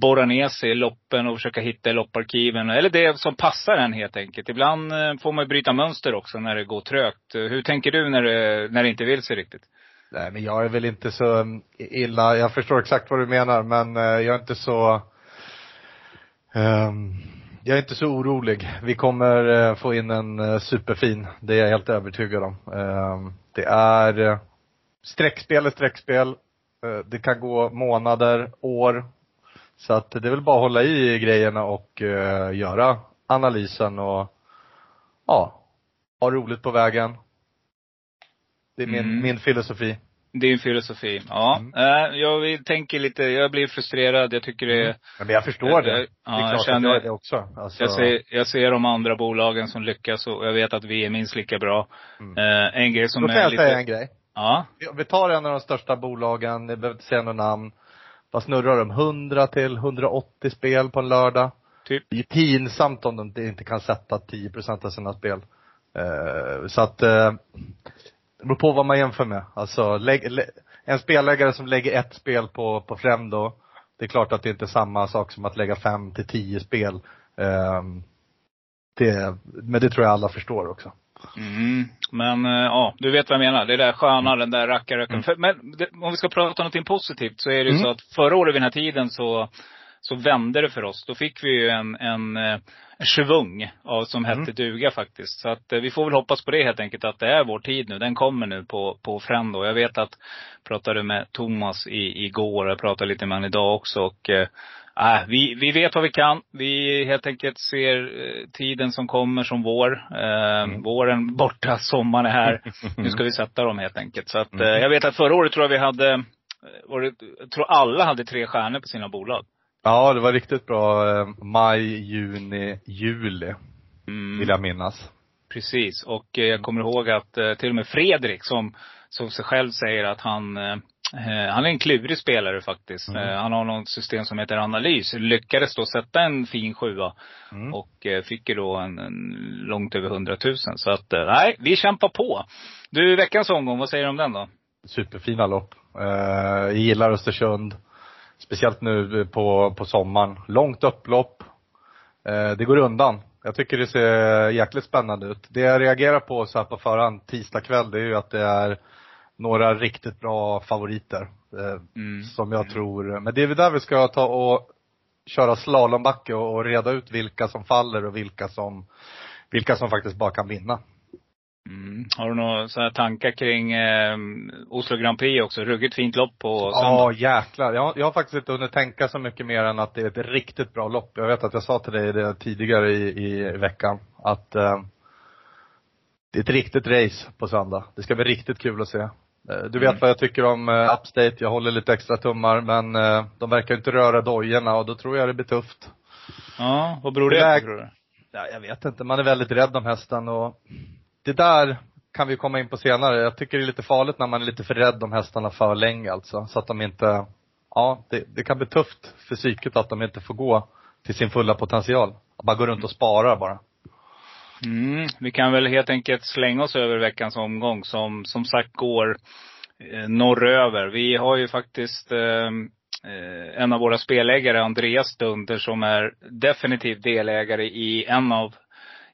borra 0.01 0.25
ner 0.25 0.47
sig 0.47 0.71
i 0.71 0.75
loppen 0.75 1.27
och 1.27 1.37
försöka 1.37 1.61
hitta 1.61 1.89
i 1.89 1.93
lopparkiven. 1.93 2.69
Eller 2.69 2.89
det 2.89 3.19
som 3.19 3.35
passar 3.35 3.77
en 3.77 3.93
helt 3.93 4.17
enkelt. 4.17 4.49
Ibland 4.49 4.91
eh, 4.91 5.17
får 5.21 5.31
man 5.31 5.47
bryta 5.47 5.73
mönster 5.73 6.13
också 6.13 6.39
när 6.39 6.55
det 6.55 6.65
går 6.65 6.81
trögt. 6.81 7.33
Hur 7.33 7.61
tänker 7.61 7.91
du 7.91 8.09
när 8.09 8.21
det, 8.21 8.67
när 8.71 8.83
det 8.83 8.89
inte 8.89 9.05
vill 9.05 9.21
sig 9.21 9.35
riktigt? 9.35 9.63
Nej 10.12 10.31
men 10.31 10.43
jag 10.43 10.65
är 10.65 10.69
väl 10.69 10.85
inte 10.85 11.12
så 11.12 11.35
mm, 11.35 11.62
illa, 11.77 12.38
jag 12.38 12.53
förstår 12.53 12.79
exakt 12.79 13.12
vad 13.12 13.19
du 13.19 13.27
menar 13.27 13.63
men 13.63 13.97
eh, 13.97 14.03
jag 14.03 14.35
är 14.35 14.39
inte 14.39 14.55
så 14.55 15.01
um, 16.55 17.15
jag 17.63 17.77
är 17.77 17.81
inte 17.81 17.95
så 17.95 18.05
orolig. 18.05 18.69
Vi 18.83 18.95
kommer 18.95 19.69
eh, 19.69 19.75
få 19.75 19.93
in 19.93 20.12
en 20.12 20.39
eh, 20.39 20.59
superfin, 20.59 21.27
det 21.39 21.53
är 21.53 21.62
jag 21.62 21.69
helt 21.69 21.89
övertygad 21.89 22.43
om. 22.43 22.57
Um, 22.65 23.33
det 23.51 23.63
är 23.65 24.39
streckspel 25.03 25.65
är 25.65 25.69
streckspel. 25.69 26.27
Uh, 26.85 27.00
det 27.05 27.19
kan 27.19 27.39
gå 27.39 27.69
månader, 27.69 28.51
år. 28.62 29.05
Så 29.77 29.93
att 29.93 30.12
det 30.12 30.27
är 30.27 30.31
väl 30.31 30.41
bara 30.41 30.55
att 30.55 30.62
hålla 30.62 30.83
i 30.83 31.19
grejerna 31.19 31.63
och 31.63 32.01
uh, 32.01 32.55
göra 32.55 33.00
analysen 33.27 34.00
och 34.00 34.33
ja, 35.27 35.62
ha 36.19 36.31
roligt 36.31 36.62
på 36.62 36.71
vägen. 36.71 37.17
Det 38.77 38.84
är 38.84 38.88
min, 38.88 39.00
mm. 39.00 39.22
min 39.22 39.38
filosofi. 39.38 39.98
Din 40.34 40.60
filosofi. 40.60 41.22
Ja. 41.29 41.58
Mm. 41.60 41.74
Uh, 41.74 42.17
jag 42.20 42.65
tänker 42.65 43.00
lite, 43.00 43.24
jag 43.24 43.51
blir 43.51 43.67
frustrerad. 43.67 44.34
Jag 44.34 44.44
tycker 44.44 44.65
det 44.65 44.86
mm. 44.86 44.96
Men 45.20 45.29
jag 45.29 45.44
förstår 45.44 45.82
det. 45.82 45.98
det 45.98 46.08
ja, 46.25 46.36
är 46.36 46.39
klart 46.39 46.51
jag 46.51 46.65
känner, 46.65 46.89
jag 46.89 46.98
är 46.98 47.01
det 47.01 47.10
också. 47.10 47.48
Alltså... 47.58 47.84
Jag, 47.84 47.91
ser, 47.91 48.22
jag 48.29 48.48
ser 48.48 48.72
de 48.72 48.86
andra 48.86 49.15
bolagen 49.15 49.67
som 49.67 49.84
lyckas 49.84 50.27
och 50.27 50.46
jag 50.46 50.53
vet 50.53 50.74
att 50.74 50.84
vi 50.84 51.05
är 51.05 51.10
minst 51.10 51.36
lika 51.36 51.60
bra. 51.60 51.88
Mm. 52.20 52.72
En 52.74 52.94
grej 52.94 53.10
som 53.10 53.22
Då 53.22 53.27
kan 53.27 53.38
är 53.38 53.41
jag 53.41 53.51
lite... 53.51 53.63
säga 53.63 53.77
en 53.77 53.86
grej. 53.86 54.10
Ja. 54.36 54.65
Vi 54.98 55.05
tar 55.05 55.29
en 55.29 55.46
av 55.46 55.51
de 55.51 55.60
största 55.60 55.96
bolagen, 55.96 56.70
jag 56.70 56.79
behöver 56.79 56.96
inte 56.96 57.05
säga 57.05 57.22
något 57.22 57.36
namn. 57.36 57.72
Vad 58.32 58.44
snurrar 58.44 58.77
de? 58.77 58.91
100 58.91 59.48
till 59.48 59.75
180 59.75 60.50
spel 60.50 60.89
på 60.89 61.00
en 61.00 61.10
lördag? 61.10 61.51
Typ. 61.86 62.03
Det 62.10 62.20
är 62.20 62.24
pinsamt 62.24 63.05
om 63.05 63.34
de 63.34 63.41
inte 63.41 63.63
kan 63.63 63.79
sätta 63.79 64.17
10 64.17 64.50
procent 64.50 64.86
av 64.86 64.89
sina 64.89 65.13
spel. 65.13 65.41
Så 66.67 66.82
att, 66.82 67.03
det 68.45 68.47
beror 68.47 68.57
på 68.57 68.71
vad 68.71 68.85
man 68.85 68.97
jämför 68.97 69.25
med. 69.25 69.45
Alltså, 69.53 69.97
lägg, 69.97 70.31
lä, 70.31 70.43
en 70.85 70.99
spelläggare 70.99 71.53
som 71.53 71.67
lägger 71.67 71.99
ett 71.99 72.13
spel 72.13 72.47
på, 72.47 72.81
på 72.81 72.95
Fremdo, 72.95 73.53
det 73.99 74.05
är 74.05 74.09
klart 74.09 74.31
att 74.31 74.43
det 74.43 74.49
inte 74.49 74.65
är 74.65 74.67
samma 74.67 75.07
sak 75.07 75.31
som 75.31 75.45
att 75.45 75.57
lägga 75.57 75.75
fem 75.75 76.11
till 76.11 76.27
tio 76.27 76.59
spel. 76.59 76.99
Um, 77.35 78.03
det, 78.97 79.37
men 79.43 79.81
det 79.81 79.89
tror 79.89 80.05
jag 80.05 80.13
alla 80.13 80.29
förstår 80.29 80.67
också. 80.67 80.91
Mm, 81.37 81.85
men 82.11 82.45
uh, 82.45 82.51
ja, 82.51 82.93
du 82.97 83.11
vet 83.11 83.29
vad 83.29 83.39
jag 83.39 83.45
menar. 83.45 83.65
Det 83.65 83.77
där 83.77 83.93
sköna, 83.93 84.35
den 84.35 84.51
där 84.51 84.67
rackarröken. 84.67 85.23
Mm. 85.27 85.41
Men 85.41 85.77
det, 85.77 85.89
om 86.01 86.11
vi 86.11 86.17
ska 86.17 86.29
prata 86.29 86.47
om 86.49 86.53
någonting 86.57 86.85
positivt 86.85 87.41
så 87.41 87.49
är 87.49 87.63
det 87.63 87.69
ju 87.69 87.77
mm. 87.77 87.81
så 87.81 87.89
att 87.89 88.01
förra 88.01 88.35
året 88.35 88.55
vid 88.55 88.61
den 88.61 88.63
här 88.63 88.81
tiden 88.81 89.09
så 89.09 89.49
så 90.01 90.15
vände 90.15 90.61
det 90.61 90.69
för 90.69 90.83
oss. 90.83 91.05
Då 91.07 91.15
fick 91.15 91.43
vi 91.43 91.49
ju 91.49 91.69
en, 91.69 91.95
en, 91.95 92.37
en 92.37 92.61
svung 93.03 93.71
av, 93.83 94.03
som 94.03 94.25
hette 94.25 94.41
mm. 94.41 94.55
duga 94.55 94.91
faktiskt. 94.91 95.39
Så 95.39 95.49
att 95.49 95.73
eh, 95.73 95.79
vi 95.79 95.91
får 95.91 96.05
väl 96.05 96.13
hoppas 96.13 96.45
på 96.45 96.51
det 96.51 96.63
helt 96.63 96.79
enkelt, 96.79 97.03
att 97.03 97.19
det 97.19 97.27
är 97.27 97.43
vår 97.43 97.59
tid 97.59 97.89
nu. 97.89 97.99
Den 97.99 98.15
kommer 98.15 98.47
nu 98.47 98.63
på, 98.63 98.97
på 99.03 99.19
Frendo. 99.19 99.65
Jag 99.65 99.73
vet 99.73 99.97
att, 99.97 100.17
pratade 100.67 101.03
med 101.03 101.31
Thomas 101.31 101.87
i, 101.87 102.25
igår, 102.25 102.69
jag 102.69 102.79
pratade 102.79 103.09
lite 103.09 103.25
med 103.25 103.35
honom 103.35 103.47
idag 103.47 103.75
också 103.75 104.01
och 104.01 104.29
äh, 104.29 105.27
vi, 105.27 105.55
vi 105.55 105.71
vet 105.71 105.95
vad 105.95 106.03
vi 106.03 106.11
kan. 106.11 106.41
Vi 106.53 107.05
helt 107.05 107.27
enkelt 107.27 107.59
ser 107.59 107.97
eh, 107.97 108.47
tiden 108.53 108.91
som 108.91 109.07
kommer 109.07 109.43
som 109.43 109.63
vår. 109.63 109.91
Eh, 110.11 110.61
mm. 110.63 110.81
Våren 110.81 111.35
borta, 111.35 111.77
sommaren 111.77 112.25
är 112.25 112.29
här. 112.29 112.61
nu 112.97 113.09
ska 113.09 113.23
vi 113.23 113.31
sätta 113.31 113.63
dem 113.63 113.79
helt 113.79 113.97
enkelt. 113.97 114.29
Så 114.29 114.39
att, 114.39 114.53
mm. 114.53 114.81
jag 114.81 114.89
vet 114.89 115.05
att 115.05 115.15
förra 115.15 115.35
året 115.35 115.51
tror 115.51 115.63
jag 115.63 115.69
vi 115.69 115.77
hade, 115.77 116.23
var 116.87 117.01
det, 117.01 117.13
jag 117.39 117.51
tror 117.51 117.65
alla 117.65 118.03
hade 118.03 118.25
tre 118.25 118.47
stjärnor 118.47 118.79
på 118.79 118.87
sina 118.87 119.09
bolag. 119.09 119.45
Ja, 119.87 120.13
det 120.13 120.19
var 120.19 120.33
riktigt 120.33 120.65
bra 120.65 121.09
eh, 121.09 121.27
maj, 121.43 122.13
juni, 122.13 122.79
juli. 122.85 123.53
Mm. 124.07 124.39
Vill 124.39 124.49
jag 124.49 124.61
minnas. 124.61 125.11
Precis. 125.53 126.03
Och 126.03 126.39
eh, 126.39 126.45
jag 126.45 126.61
kommer 126.61 126.81
ihåg 126.81 127.09
att 127.09 127.37
eh, 127.37 127.53
till 127.53 127.69
och 127.69 127.75
med 127.75 127.87
Fredrik 127.87 128.43
som, 128.43 128.75
som 129.09 129.29
sig 129.29 129.45
själv 129.45 129.69
säger 129.69 130.03
att 130.03 130.21
han 130.21 130.57
han 131.51 131.65
är 131.65 131.69
en 131.69 131.79
klurig 131.79 132.17
spelare 132.17 132.61
faktiskt. 132.61 133.09
Mm. 133.09 133.37
Han 133.37 133.51
har 133.51 133.65
något 133.65 133.89
system 133.89 134.25
som 134.25 134.39
heter 134.39 134.57
analys. 134.57 135.13
Lyckades 135.13 135.75
då 135.75 135.85
sätta 135.85 136.21
en 136.21 136.45
fin 136.45 136.73
sjua. 136.73 137.13
Mm. 137.51 137.73
Och 137.73 138.07
fick 138.23 138.49
ju 138.49 138.55
då 138.55 138.75
en, 138.75 138.99
en 138.99 139.35
långt 139.67 139.95
över 139.95 140.09
hundratusen. 140.09 140.77
Så 140.77 140.91
att, 140.91 141.05
nej, 141.11 141.55
vi 141.59 141.75
kämpar 141.75 142.09
på. 142.09 142.45
Du, 142.89 143.15
veckans 143.15 143.49
omgång, 143.49 143.79
vad 143.79 143.89
säger 143.89 144.03
du 144.03 144.09
om 144.09 144.17
den 144.17 144.33
då? 144.33 144.47
Superfina 144.87 145.47
lopp. 145.47 145.75
jag 145.93 146.77
gillar 146.77 147.11
Östersund. 147.11 147.75
Speciellt 148.45 148.81
nu 148.81 149.25
på, 149.25 149.73
på 149.77 149.85
sommaren. 149.85 150.39
Långt 150.47 150.83
upplopp. 150.83 151.43
Eh, 152.27 152.51
det 152.51 152.65
går 152.65 152.77
undan. 152.77 153.21
Jag 153.43 153.55
tycker 153.55 153.77
det 153.77 153.87
ser 153.87 154.49
jäkligt 154.49 154.83
spännande 154.83 155.25
ut. 155.27 155.47
Det 155.49 155.59
jag 155.59 155.81
reagerar 155.81 156.19
på 156.19 156.45
så 156.45 156.57
här 156.57 156.65
på 156.65 156.77
förhand, 156.77 157.27
tisdag 157.27 157.61
kväll, 157.61 157.91
det 157.91 157.99
är 157.99 158.05
ju 158.05 158.15
att 158.15 158.29
det 158.29 158.41
är 158.41 158.79
några 159.35 159.73
riktigt 159.75 160.19
bra 160.19 160.59
favoriter. 160.59 161.27
Eh, 161.57 161.81
mm. 161.95 162.23
Som 162.23 162.51
jag 162.51 162.61
mm. 162.61 162.73
tror, 162.73 163.19
men 163.19 163.33
det 163.33 163.43
är 163.43 163.47
väl 163.47 163.57
där 163.57 163.71
vi 163.71 163.79
ska 163.79 164.07
ta 164.07 164.25
och 164.25 164.69
köra 165.25 165.55
slalombacke 165.55 166.33
och, 166.33 166.55
och 166.55 166.65
reda 166.65 166.91
ut 166.91 167.11
vilka 167.11 167.47
som 167.47 167.63
faller 167.63 168.05
och 168.05 168.15
vilka 168.15 168.47
som, 168.47 168.85
vilka 169.49 169.75
som 169.75 169.89
faktiskt 169.89 170.15
bara 170.15 170.31
kan 170.31 170.47
vinna. 170.47 170.79
Mm. 171.69 172.05
Har 172.17 172.29
du 172.29 172.36
några 172.36 172.91
tankar 172.91 173.31
kring 173.31 173.72
eh, 173.72 174.17
Oslo 174.69 174.98
Grand 174.98 175.19
Prix 175.19 175.43
också? 175.43 175.62
Ruggigt 175.62 175.95
fint 175.95 176.15
lopp 176.15 176.39
på 176.39 176.72
söndag. 176.72 176.89
Ja, 176.89 177.12
jäklar. 177.12 177.74
Jag, 177.74 177.93
jag 177.98 178.05
har 178.05 178.12
faktiskt 178.12 178.36
inte 178.36 178.51
hunnit 178.51 178.72
tänka 178.72 179.07
så 179.07 179.19
mycket 179.19 179.45
mer 179.45 179.63
än 179.63 179.79
att 179.79 179.93
det 179.93 180.01
är 180.01 180.07
ett 180.07 180.27
riktigt 180.27 180.74
bra 180.74 180.88
lopp. 180.88 181.12
Jag 181.15 181.27
vet 181.27 181.43
att 181.43 181.53
jag 181.53 181.63
sa 181.63 181.79
till 181.79 181.93
dig 181.93 182.13
det 182.13 182.36
tidigare 182.36 182.93
i, 182.93 183.24
i 183.24 183.57
veckan, 183.57 184.00
att 184.24 184.55
eh, 184.55 184.81
det 186.31 186.39
är 186.39 186.43
ett 186.43 186.50
riktigt 186.50 186.88
race 186.88 187.31
på 187.38 187.48
söndag. 187.48 187.84
Det 187.95 188.03
ska 188.03 188.15
bli 188.15 188.24
riktigt 188.24 188.60
kul 188.60 188.81
att 188.81 188.88
se. 188.88 189.00
Eh, 189.50 189.63
du 189.69 189.79
vet 189.79 189.89
mm. 189.89 190.00
vad 190.01 190.10
jag 190.10 190.17
tycker 190.17 190.45
om 190.45 190.69
eh, 190.69 190.93
Upstate. 190.93 191.36
Jag 191.39 191.50
håller 191.50 191.72
lite 191.72 191.93
extra 191.93 192.17
tummar, 192.17 192.62
men 192.62 192.95
eh, 192.95 193.25
de 193.38 193.50
verkar 193.50 193.75
inte 193.75 193.91
röra 193.91 194.22
dojorna 194.22 194.75
och 194.75 194.86
då 194.86 194.95
tror 194.95 195.17
jag 195.17 195.29
det 195.29 195.34
blir 195.34 195.45
tufft. 195.45 195.89
Ja, 196.57 197.00
vad 197.03 197.13
beror 197.13 197.29
det 197.29 197.60
på 197.60 197.65
tror 197.65 197.77
du? 197.77 197.89
Ja, 198.31 198.48
jag 198.53 198.60
vet 198.60 198.86
inte. 198.86 199.03
Man 199.03 199.19
är 199.19 199.24
väldigt 199.24 199.51
rädd 199.51 199.75
om 199.75 199.86
hästen 199.86 200.27
och 200.27 200.62
det 201.25 201.34
där 201.34 201.77
kan 202.13 202.27
vi 202.27 202.38
komma 202.38 202.60
in 202.60 202.67
på 202.67 202.77
senare. 202.77 203.22
Jag 203.22 203.38
tycker 203.38 203.58
det 203.58 203.63
är 203.63 203.67
lite 203.67 203.84
farligt 203.84 204.20
när 204.20 204.27
man 204.27 204.41
är 204.41 204.46
lite 204.46 204.63
för 204.63 204.74
rädd 204.74 205.03
om 205.03 205.12
hästarna 205.12 205.50
för 205.50 205.75
länge 205.75 206.12
alltså. 206.12 206.46
Så 206.46 206.60
att 206.60 206.67
de 206.67 206.82
inte, 206.82 207.25
ja, 207.75 208.05
det, 208.10 208.24
det 208.36 208.44
kan 208.44 208.58
bli 208.58 208.67
tufft 208.67 209.13
för 209.27 209.36
psyket 209.36 209.75
att 209.75 209.89
de 209.89 210.01
inte 210.01 210.22
får 210.22 210.34
gå 210.34 210.67
till 211.05 211.15
sin 211.15 211.29
fulla 211.29 211.53
potential. 211.53 212.13
Att 212.38 212.46
bara 212.46 212.55
gå 212.55 212.65
runt 212.65 212.84
och 212.84 212.91
spara 212.91 213.36
bara. 213.36 213.60
Mm, 214.65 215.08
vi 215.20 215.32
kan 215.32 215.51
väl 215.51 215.67
helt 215.67 215.89
enkelt 215.89 216.24
slänga 216.25 216.63
oss 216.63 216.75
över 216.75 216.98
veckans 216.98 217.38
omgång 217.38 217.84
som, 217.84 218.25
som 218.25 218.46
sagt 218.46 218.74
går 218.74 219.17
eh, 219.79 220.10
norröver. 220.10 220.88
Vi 220.88 221.15
har 221.15 221.38
ju 221.38 221.48
faktiskt 221.48 222.12
eh, 222.12 222.48
eh 223.03 223.62
en 223.62 223.74
av 223.74 223.79
våra 223.79 223.98
spelägare, 223.98 224.60
Andreas 224.60 225.17
Dunder, 225.17 225.58
som 225.58 225.84
är 225.84 226.13
definitivt 226.29 227.03
delägare 227.03 227.65
i 227.65 228.05
en 228.05 228.32
av 228.32 228.53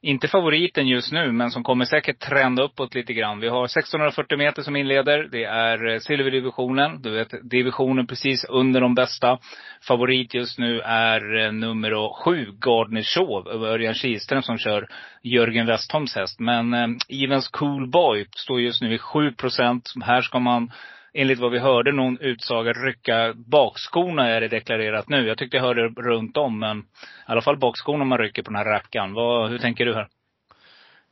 inte 0.02 0.28
favoriten 0.28 0.88
just 0.88 1.12
nu, 1.12 1.32
men 1.32 1.50
som 1.50 1.62
kommer 1.62 1.84
säkert 1.84 2.18
trenda 2.18 2.62
uppåt 2.62 2.94
lite 2.94 3.12
grann. 3.12 3.40
Vi 3.40 3.48
har 3.48 3.64
1640 3.64 4.38
meter 4.38 4.62
som 4.62 4.76
inleder. 4.76 5.28
Det 5.32 5.44
är 5.44 5.88
eh, 5.88 5.98
silverdivisionen. 5.98 7.02
Du 7.02 7.10
vet, 7.10 7.50
divisionen 7.50 8.06
precis 8.06 8.44
under 8.44 8.80
de 8.80 8.94
bästa. 8.94 9.38
Favorit 9.80 10.34
just 10.34 10.58
nu 10.58 10.80
är 10.80 11.44
eh, 11.44 11.52
nummer 11.52 12.14
sju, 12.14 12.46
Gardner 12.60 13.02
Shaw, 13.02 13.50
över 13.50 13.68
Örjan 13.68 13.94
Kihlström 13.94 14.42
som 14.42 14.58
kör 14.58 14.88
Jörgen 15.22 15.66
Westholms 15.66 16.14
häst. 16.14 16.40
Men 16.40 16.74
eh, 16.74 16.88
Evens 17.24 17.48
Cool 17.48 17.90
Boy 17.90 18.26
står 18.36 18.60
just 18.60 18.82
nu 18.82 18.94
i 18.94 18.98
7 18.98 19.32
procent. 19.32 19.92
Här 20.04 20.20
ska 20.20 20.38
man 20.38 20.70
enligt 21.14 21.38
vad 21.38 21.50
vi 21.50 21.58
hörde 21.58 21.92
någon 21.92 22.18
utsaga 22.18 22.72
rycka 22.72 23.32
bakskorna 23.36 24.28
är 24.28 24.40
det 24.40 24.48
deklarerat 24.48 25.08
nu. 25.08 25.26
Jag 25.26 25.38
tyckte 25.38 25.56
jag 25.56 25.64
hörde 25.64 25.88
runt 25.88 26.36
om 26.36 26.58
men 26.58 26.78
i 26.78 26.82
alla 27.26 27.42
fall 27.42 27.56
bakskorna 27.56 28.04
man 28.04 28.18
rycker 28.18 28.42
på 28.42 28.50
den 28.50 28.56
här 28.56 28.64
rackaren. 28.64 29.14
Vad, 29.14 29.50
hur 29.50 29.58
tänker 29.58 29.86
du 29.86 29.94
här? 29.94 30.08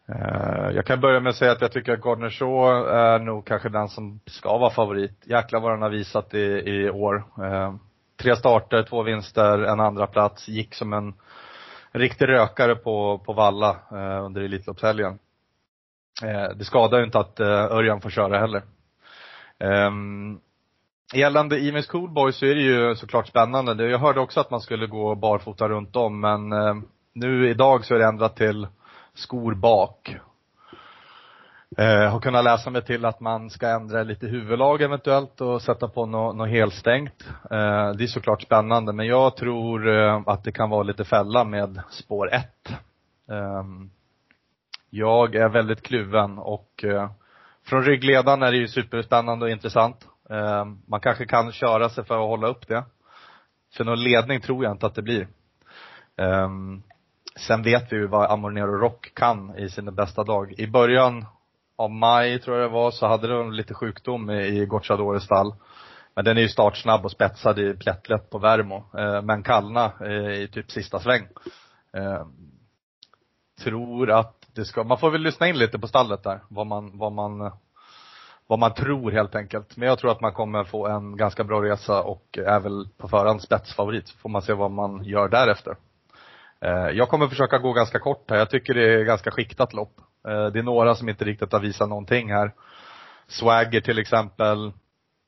Eh, 0.08 0.70
jag 0.74 0.86
kan 0.86 1.00
börja 1.00 1.20
med 1.20 1.30
att 1.30 1.36
säga 1.36 1.52
att 1.52 1.60
jag 1.60 1.72
tycker 1.72 1.92
att 1.92 2.00
Gardner 2.00 2.30
Shaw 2.30 2.88
är 2.88 3.18
nog 3.18 3.46
kanske 3.46 3.68
den 3.68 3.88
som 3.88 4.20
ska 4.26 4.58
vara 4.58 4.70
favorit. 4.70 5.22
Jäklar 5.24 5.60
vad 5.60 5.72
den 5.72 5.82
har 5.82 5.90
visat 5.90 6.34
i, 6.34 6.62
i 6.66 6.90
år. 6.90 7.24
Eh, 7.44 7.74
tre 8.16 8.36
starter, 8.36 8.82
två 8.82 9.02
vinster, 9.02 9.58
en 9.58 9.80
andra 9.80 10.06
plats 10.06 10.48
Gick 10.48 10.74
som 10.74 10.92
en 10.92 11.14
riktig 11.92 12.28
rökare 12.28 12.74
på, 12.74 13.18
på 13.18 13.32
Valla 13.32 13.70
eh, 13.90 14.24
under 14.24 14.40
Elitloppshelgen. 14.40 15.18
Det 16.56 16.64
skadar 16.64 16.98
ju 16.98 17.04
inte 17.04 17.18
att 17.18 17.40
Örjan 17.40 18.00
får 18.00 18.10
köra 18.10 18.38
heller. 18.38 18.62
Um, 19.64 20.40
gällande 21.14 21.60
Imis 21.60 21.86
Coolboy 21.86 22.32
så 22.32 22.46
är 22.46 22.54
det 22.54 22.60
ju 22.60 22.96
såklart 22.96 23.28
spännande. 23.28 23.90
Jag 23.90 23.98
hörde 23.98 24.20
också 24.20 24.40
att 24.40 24.50
man 24.50 24.60
skulle 24.60 24.86
gå 24.86 25.14
barfota 25.14 25.68
runt 25.68 25.96
om 25.96 26.20
men 26.20 26.52
uh, 26.52 26.74
nu 27.12 27.50
idag 27.50 27.84
så 27.84 27.94
är 27.94 27.98
det 27.98 28.06
ändrat 28.06 28.36
till 28.36 28.66
skor 29.14 29.54
bak. 29.54 30.16
Uh, 31.78 32.10
har 32.10 32.20
kunnat 32.20 32.44
läsa 32.44 32.70
mig 32.70 32.84
till 32.84 33.04
att 33.04 33.20
man 33.20 33.50
ska 33.50 33.68
ändra 33.68 34.02
lite 34.02 34.26
huvudlag 34.26 34.82
eventuellt 34.82 35.40
och 35.40 35.62
sätta 35.62 35.88
på 35.88 36.06
något, 36.06 36.36
no 36.36 36.44
helstängt. 36.44 37.24
Uh, 37.52 37.92
det 37.92 38.04
är 38.04 38.06
såklart 38.06 38.42
spännande 38.42 38.92
men 38.92 39.06
jag 39.06 39.36
tror 39.36 39.88
uh, 39.88 40.22
att 40.26 40.44
det 40.44 40.52
kan 40.52 40.70
vara 40.70 40.82
lite 40.82 41.04
fälla 41.04 41.44
med 41.44 41.80
spår 41.90 42.34
1. 42.34 42.46
Um, 43.26 43.36
ehm, 43.36 43.90
jag 44.90 45.34
är 45.34 45.48
väldigt 45.48 45.82
kluven 45.82 46.38
och 46.38 46.84
från 47.70 47.84
ryggledaren 47.84 48.42
är 48.42 48.52
det 48.52 48.58
ju 48.58 48.68
superspännande 48.68 49.44
och 49.44 49.50
intressant. 49.50 50.08
Eh, 50.30 50.64
man 50.86 51.00
kanske 51.00 51.26
kan 51.26 51.52
köra 51.52 51.88
sig 51.88 52.04
för 52.04 52.14
att 52.14 52.28
hålla 52.28 52.48
upp 52.48 52.68
det. 52.68 52.84
För 53.76 53.84
någon 53.84 54.02
ledning 54.02 54.40
tror 54.40 54.64
jag 54.64 54.72
inte 54.72 54.86
att 54.86 54.94
det 54.94 55.02
blir. 55.02 55.28
Eh, 56.16 56.50
sen 57.48 57.62
vet 57.62 57.92
vi 57.92 57.96
ju 57.96 58.06
vad 58.06 58.30
Amornero 58.30 58.78
Rock 58.78 59.14
kan 59.14 59.58
i 59.58 59.68
sina 59.68 59.90
bästa 59.90 60.24
dag. 60.24 60.52
I 60.58 60.66
början 60.66 61.26
av 61.76 61.90
maj, 61.90 62.40
tror 62.40 62.56
jag 62.56 62.70
det 62.70 62.74
var, 62.74 62.90
så 62.90 63.06
hade 63.06 63.28
de 63.28 63.52
lite 63.52 63.74
sjukdom 63.74 64.30
i 64.30 64.66
Gocciadores 64.66 65.24
stall. 65.24 65.54
Men 66.14 66.24
den 66.24 66.36
är 66.36 66.42
ju 66.42 66.48
startsnabb 66.48 67.04
och 67.04 67.10
spetsad 67.10 67.58
i 67.58 67.74
plättlätt 67.74 68.30
på 68.30 68.38
Värmo. 68.38 68.84
Eh, 68.98 69.22
men 69.22 69.42
kallna 69.42 69.92
eh, 70.00 70.42
i 70.42 70.48
typ 70.52 70.70
sista 70.70 71.00
sväng. 71.00 71.28
Eh, 71.92 72.26
tror 73.64 74.10
att 74.10 74.39
det 74.60 74.66
ska, 74.66 74.84
man 74.84 74.98
får 74.98 75.10
väl 75.10 75.22
lyssna 75.22 75.48
in 75.48 75.58
lite 75.58 75.78
på 75.78 75.88
stallet 75.88 76.22
där, 76.22 76.40
vad 76.48 76.66
man, 76.66 76.98
vad 76.98 77.12
man, 77.12 77.52
vad 78.46 78.58
man 78.58 78.74
tror 78.74 79.10
helt 79.10 79.34
enkelt. 79.34 79.76
Men 79.76 79.88
jag 79.88 79.98
tror 79.98 80.10
att 80.10 80.20
man 80.20 80.32
kommer 80.32 80.64
få 80.64 80.86
en 80.86 81.16
ganska 81.16 81.44
bra 81.44 81.62
resa 81.62 82.02
och 82.02 82.38
är 82.38 82.60
väl 82.60 82.88
på 82.98 83.08
förhand 83.08 83.42
spetsfavorit. 83.42 84.10
Får 84.10 84.28
man 84.28 84.42
se 84.42 84.52
vad 84.52 84.70
man 84.70 85.04
gör 85.04 85.28
därefter. 85.28 85.76
Eh, 86.60 86.88
jag 86.88 87.08
kommer 87.08 87.28
försöka 87.28 87.58
gå 87.58 87.72
ganska 87.72 87.98
kort 87.98 88.30
här. 88.30 88.36
Jag 88.36 88.50
tycker 88.50 88.74
det 88.74 88.94
är 88.94 89.04
ganska 89.04 89.30
skiktat 89.30 89.72
lopp. 89.72 90.00
Eh, 90.28 90.46
det 90.46 90.58
är 90.58 90.62
några 90.62 90.94
som 90.94 91.08
inte 91.08 91.24
riktigt 91.24 91.52
har 91.52 91.60
visat 91.60 91.88
någonting 91.88 92.32
här. 92.32 92.52
Swagger 93.28 93.80
till 93.80 93.98
exempel 93.98 94.72